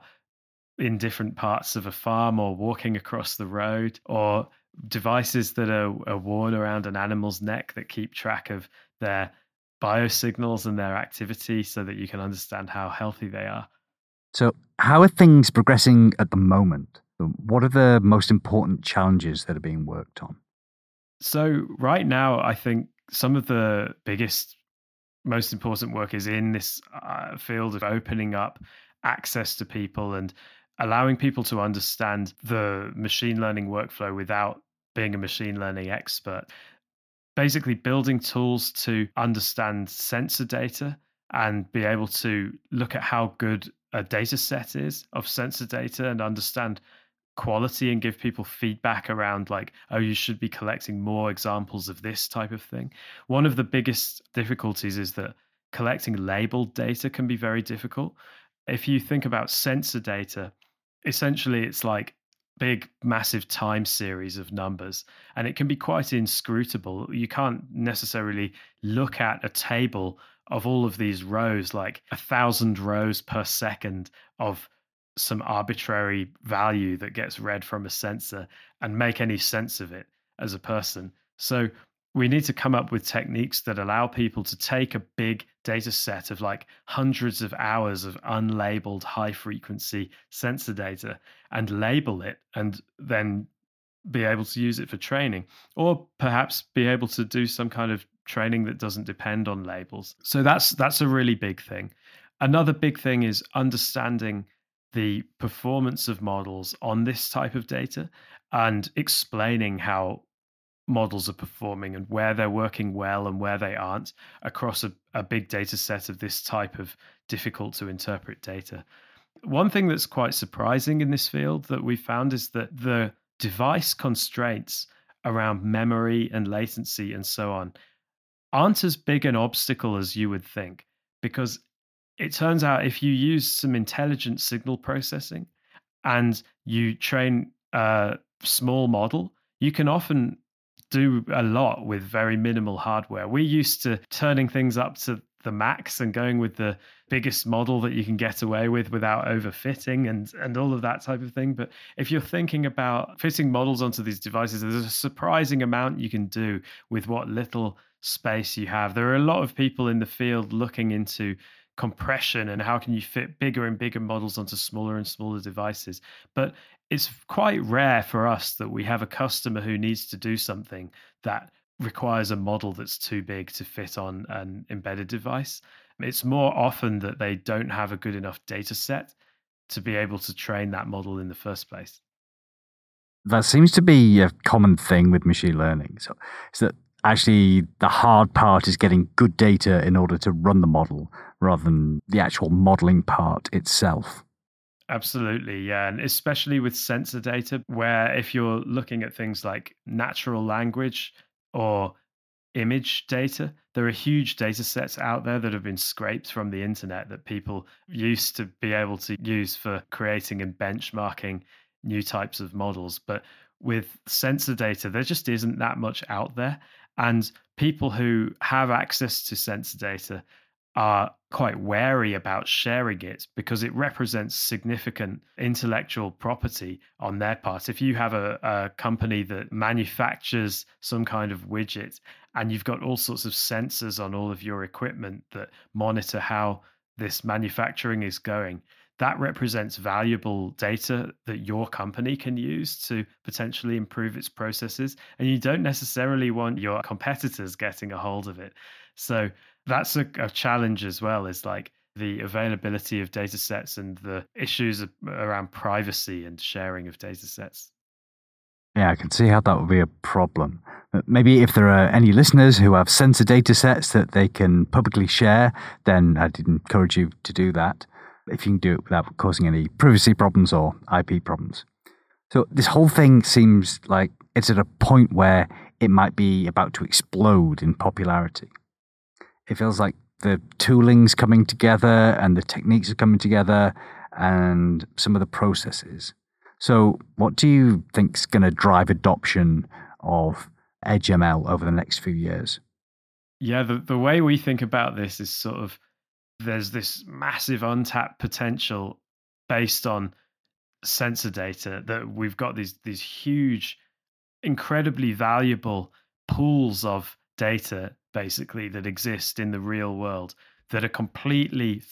[0.79, 4.47] in different parts of a farm or walking across the road or
[4.89, 8.69] devices that are, are worn around an animal's neck that keep track of
[9.01, 9.31] their
[9.83, 13.69] biosignals and their activity so that you can understand how healthy they are.
[14.35, 17.01] So, how are things progressing at the moment?
[17.19, 20.37] What are the most important challenges that are being worked on?
[21.25, 24.59] So, right now, I think some of the biggest,
[25.25, 28.63] most important work is in this uh, field of opening up
[29.05, 30.35] access to people and
[30.79, 34.61] allowing people to understand the machine learning workflow without
[34.95, 36.45] being a machine learning expert.
[37.37, 40.99] Basically building tools to understand sensor data
[41.33, 46.07] and be able to look at how good a data set is of sensor data
[46.07, 46.83] and understand
[47.37, 52.01] quality and give people feedback around like oh you should be collecting more examples of
[52.03, 52.93] this type of thing
[53.27, 55.35] one of the biggest difficulties is that
[55.73, 58.15] collecting labeled data can be very difficult
[58.69, 60.53] if you think about sensor data
[61.05, 62.15] essentially it's like
[62.59, 65.05] big, massive time series of numbers,
[65.37, 67.09] and it can be quite inscrutable.
[67.13, 70.19] You can't necessarily look at a table
[70.51, 74.69] of all of these rows, like a thousand rows per second of
[75.17, 78.49] some arbitrary value that gets read from a sensor
[78.81, 80.07] and make any sense of it
[80.39, 81.13] as a person.
[81.37, 81.69] So
[82.15, 85.91] we need to come up with techniques that allow people to take a big data
[85.91, 91.19] set of like hundreds of hours of unlabeled high frequency sensor data
[91.51, 93.47] and label it and then
[94.11, 95.45] be able to use it for training
[95.77, 100.15] or perhaps be able to do some kind of training that doesn't depend on labels
[100.23, 101.91] so that's that's a really big thing
[102.41, 104.45] another big thing is understanding
[104.95, 108.09] the performance of models on this type of data
[108.53, 110.23] and explaining how
[110.87, 115.23] models are performing and where they're working well and where they aren't across a, a
[115.23, 116.97] big data set of this type of
[117.29, 118.85] difficult to interpret data.
[119.45, 123.95] One thing that's quite surprising in this field that we found is that the device
[123.95, 124.87] constraints
[125.25, 127.73] around memory and latency and so on
[128.53, 130.87] aren't as big an obstacle as you would think
[131.23, 131.59] because
[132.19, 135.47] it turns out if you use some intelligent signal processing
[136.05, 140.39] and you train a small model, you can often
[140.91, 143.27] do a lot with very minimal hardware.
[143.27, 146.77] We're used to turning things up to the max and going with the
[147.11, 151.03] biggest model that you can get away with without overfitting and and all of that
[151.03, 154.89] type of thing but if you're thinking about fitting models onto these devices there's a
[154.89, 156.59] surprising amount you can do
[156.89, 160.53] with what little space you have there are a lot of people in the field
[160.53, 161.37] looking into
[161.77, 166.01] compression and how can you fit bigger and bigger models onto smaller and smaller devices
[166.35, 166.55] but
[166.91, 170.91] it's quite rare for us that we have a customer who needs to do something
[171.23, 171.51] that
[171.81, 175.61] requires a model that's too big to fit on an embedded device.
[176.01, 179.15] It's more often that they don't have a good enough data set
[179.71, 182.01] to be able to train that model in the first place.
[183.25, 185.97] That seems to be a common thing with machine learning.
[186.01, 186.15] So,
[186.53, 190.67] so that actually the hard part is getting good data in order to run the
[190.67, 194.25] model rather than the actual modeling part itself.
[194.89, 195.89] Absolutely, yeah.
[195.89, 201.15] And especially with sensor data, where if you're looking at things like natural language
[201.53, 201.95] or
[202.55, 203.53] image data.
[203.75, 207.25] There are huge data sets out there that have been scraped from the internet that
[207.25, 211.43] people used to be able to use for creating and benchmarking
[211.83, 213.01] new types of models.
[213.01, 213.25] But
[213.61, 216.61] with sensor data, there just isn't that much out there.
[216.97, 220.23] And people who have access to sensor data
[220.77, 227.69] are quite wary about sharing it because it represents significant intellectual property on their part.
[227.69, 232.01] If you have a, a, company that manufactures some kind of widget
[232.35, 236.63] and you've got all sorts of sensors on all of your equipment that monitor how
[236.97, 238.63] this manufacturing is going,
[238.99, 244.97] that represents valuable data that your company can use to potentially improve its processes.
[245.19, 248.53] And you don't necessarily want your competitors getting a hold of it.
[248.95, 249.31] So
[249.67, 254.25] that's a, a challenge as well, is like the availability of data sets and the
[254.35, 257.73] issues around privacy and sharing of data sets.
[258.77, 260.63] Yeah, I can see how that would be a problem.
[260.93, 264.67] Uh, maybe if there are any listeners who have sensor data sets that they can
[264.67, 265.53] publicly share,
[265.85, 267.87] then I'd encourage you to do that
[268.29, 271.65] if you can do it without causing any privacy problems or IP problems.
[272.33, 275.49] So this whole thing seems like it's at a point where
[275.81, 278.49] it might be about to explode in popularity.
[279.49, 283.75] It feels like the tooling's coming together and the techniques are coming together
[284.17, 286.15] and some of the processes.
[286.65, 289.69] So, what do you think is going to drive adoption
[290.01, 290.49] of
[290.87, 292.59] EdgeML over the next few years?
[293.39, 295.79] Yeah, the, the way we think about this is sort of
[296.41, 298.99] there's this massive untapped potential
[299.47, 300.15] based on
[300.87, 303.77] sensor data that we've got these these huge
[304.43, 305.93] incredibly valuable
[306.29, 310.35] pools of data basically that exist in the real world
[310.71, 311.83] that are completely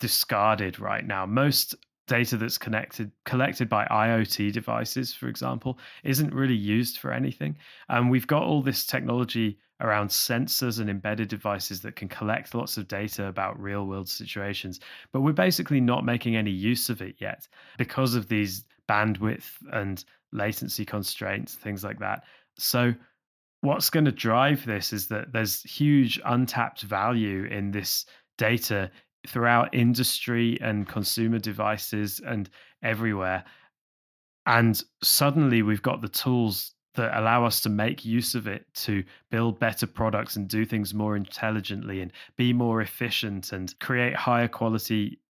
[0.00, 1.76] discarded right now most
[2.08, 7.56] data that's connected collected by IoT devices, for example, isn't really used for anything.
[7.88, 12.76] And we've got all this technology around sensors and embedded devices that can collect lots
[12.76, 14.80] of data about real world situations,
[15.12, 17.46] but we're basically not making any use of it yet
[17.76, 22.24] because of these bandwidth and latency constraints, things like that.
[22.58, 22.92] So
[23.60, 28.04] what's going to drive this is that there's huge untapped value in this
[28.36, 28.90] data
[29.26, 32.48] throughout industry and consumer devices and
[32.82, 33.44] everywhere.
[34.46, 39.04] And suddenly we've got the tools that allow us to make use of it to
[39.30, 44.48] build better products and do things more intelligently and be more efficient and create higher
[44.48, 45.20] quality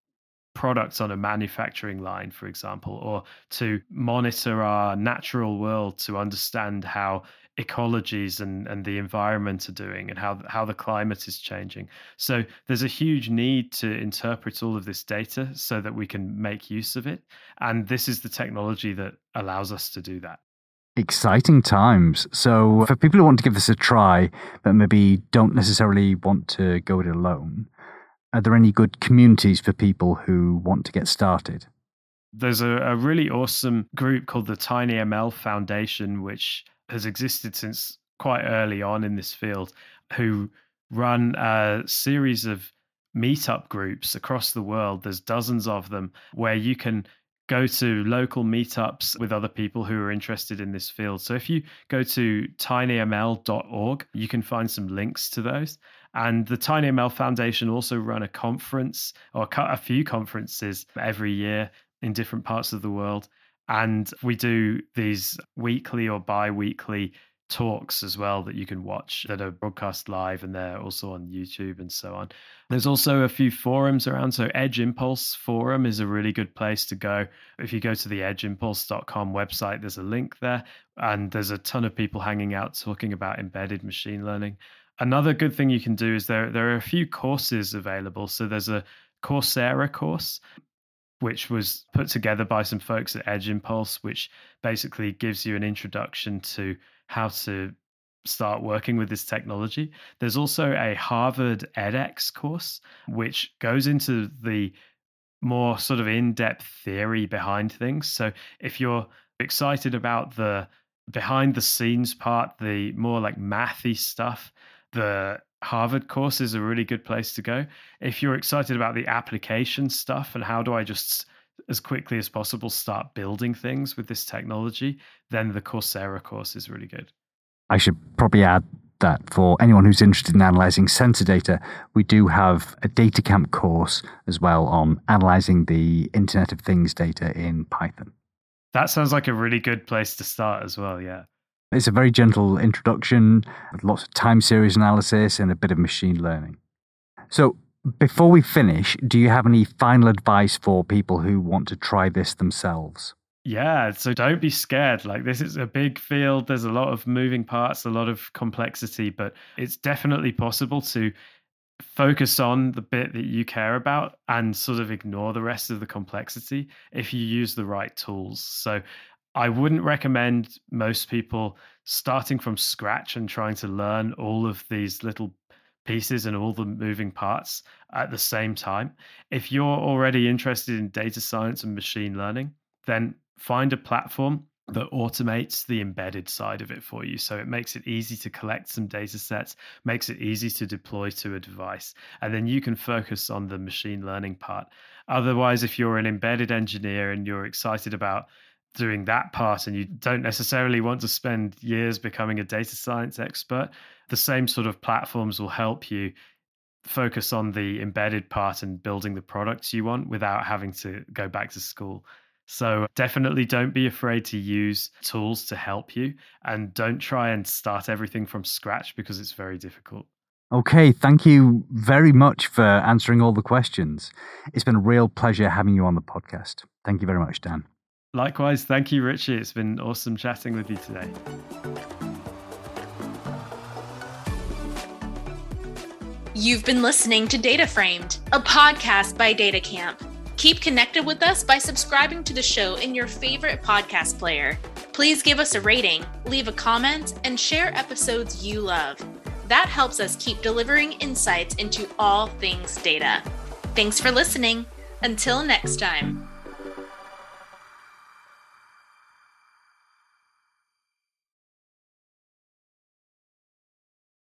[0.55, 6.83] products on a manufacturing line, for example, or to monitor our natural world to understand
[6.83, 7.23] how
[7.59, 11.89] ecologies and, and the environment are doing and how, how the climate is changing.
[12.17, 16.41] So there's a huge need to interpret all of this data so that we can
[16.41, 17.21] make use of it.
[17.59, 20.39] And this is the technology that allows us to do that.
[20.95, 22.27] Exciting times.
[22.33, 24.29] So, for people who want to give this a try,
[24.63, 27.67] but maybe don't necessarily want to go it alone,
[28.33, 31.67] are there any good communities for people who want to get started?
[32.33, 38.43] There's a, a really awesome group called the TinyML Foundation, which has existed since quite
[38.43, 39.73] early on in this field,
[40.13, 40.49] who
[40.91, 42.71] run a series of
[43.15, 45.03] meetup groups across the world.
[45.03, 47.05] There's dozens of them where you can
[47.47, 51.19] go to local meetups with other people who are interested in this field.
[51.19, 55.79] So if you go to tinyml.org, you can find some links to those.
[56.13, 61.71] And the TinyML Foundation also run a conference or a few conferences every year
[62.03, 63.27] in different parts of the world.
[63.69, 67.13] And we do these weekly or bi weekly
[67.49, 71.27] talks as well that you can watch that are broadcast live and they're also on
[71.27, 72.29] YouTube and so on.
[72.69, 74.31] There's also a few forums around.
[74.31, 77.27] So Edge Impulse forum is a really good place to go.
[77.57, 80.63] If you go to the edgeimpulse.com website, there's a link there
[80.97, 84.57] and there's a ton of people hanging out talking about embedded machine learning.
[84.99, 88.27] Another good thing you can do is there there are a few courses available.
[88.27, 88.83] So there's a
[89.23, 90.39] Coursera course
[91.19, 94.29] which was put together by some folks at Edge Impulse, which
[94.63, 96.75] basically gives you an introduction to
[97.07, 97.73] how to
[98.25, 99.91] start working with this technology.
[100.19, 104.71] There's also a Harvard edX course, which goes into the
[105.41, 108.07] more sort of in depth theory behind things.
[108.07, 109.07] So if you're
[109.39, 110.67] excited about the
[111.11, 114.51] behind the scenes part, the more like mathy stuff,
[114.91, 117.65] the Harvard course is a really good place to go.
[117.99, 121.25] If you're excited about the application stuff and how do I just
[121.67, 124.97] as quickly as possible start building things with this technology,
[125.29, 127.11] then the Coursera course is really good.
[127.69, 128.63] I should probably add
[128.99, 131.59] that for anyone who's interested in analyzing sensor data,
[131.93, 137.31] we do have a DataCamp course as well on analyzing the Internet of Things data
[137.37, 138.11] in Python.
[138.73, 141.23] That sounds like a really good place to start as well, yeah.
[141.71, 145.77] It's a very gentle introduction with lots of time series analysis and a bit of
[145.77, 146.57] machine learning.
[147.29, 147.57] So,
[147.99, 152.09] before we finish, do you have any final advice for people who want to try
[152.09, 153.13] this themselves?
[153.45, 155.05] Yeah, so don't be scared.
[155.05, 156.47] Like, this is a big field.
[156.47, 161.11] There's a lot of moving parts, a lot of complexity, but it's definitely possible to
[161.81, 165.79] focus on the bit that you care about and sort of ignore the rest of
[165.79, 168.41] the complexity if you use the right tools.
[168.41, 168.81] So,
[169.35, 175.03] I wouldn't recommend most people starting from scratch and trying to learn all of these
[175.03, 175.33] little
[175.85, 177.63] pieces and all the moving parts
[177.93, 178.93] at the same time.
[179.31, 182.53] If you're already interested in data science and machine learning,
[182.85, 187.17] then find a platform that automates the embedded side of it for you.
[187.17, 191.09] So it makes it easy to collect some data sets, makes it easy to deploy
[191.11, 194.67] to a device, and then you can focus on the machine learning part.
[195.07, 198.27] Otherwise, if you're an embedded engineer and you're excited about
[198.75, 203.19] doing that part and you don't necessarily want to spend years becoming a data science
[203.19, 203.69] expert,
[204.09, 206.11] the same sort of platforms will help you
[206.83, 211.27] focus on the embedded part and building the products you want without having to go
[211.27, 212.05] back to school.
[212.45, 217.45] So definitely don't be afraid to use tools to help you and don't try and
[217.45, 220.07] start everything from scratch because it's very difficult.
[220.51, 224.11] Okay, thank you very much for answering all the questions.
[224.51, 226.63] It's been a real pleasure having you on the podcast.
[226.83, 227.65] Thank you very much, Dan.
[228.15, 229.37] Likewise, thank you, Richie.
[229.37, 231.07] It's been awesome chatting with you today.
[236.33, 239.99] You've been listening to DataFramed, a podcast by DataCamp.
[240.37, 244.57] Keep connected with us by subscribing to the show in your favorite podcast player.
[244.91, 248.97] Please give us a rating, leave a comment, and share episodes you love.
[249.49, 253.21] That helps us keep delivering insights into all things data.
[253.75, 254.65] Thanks for listening.
[255.03, 256.27] Until next time.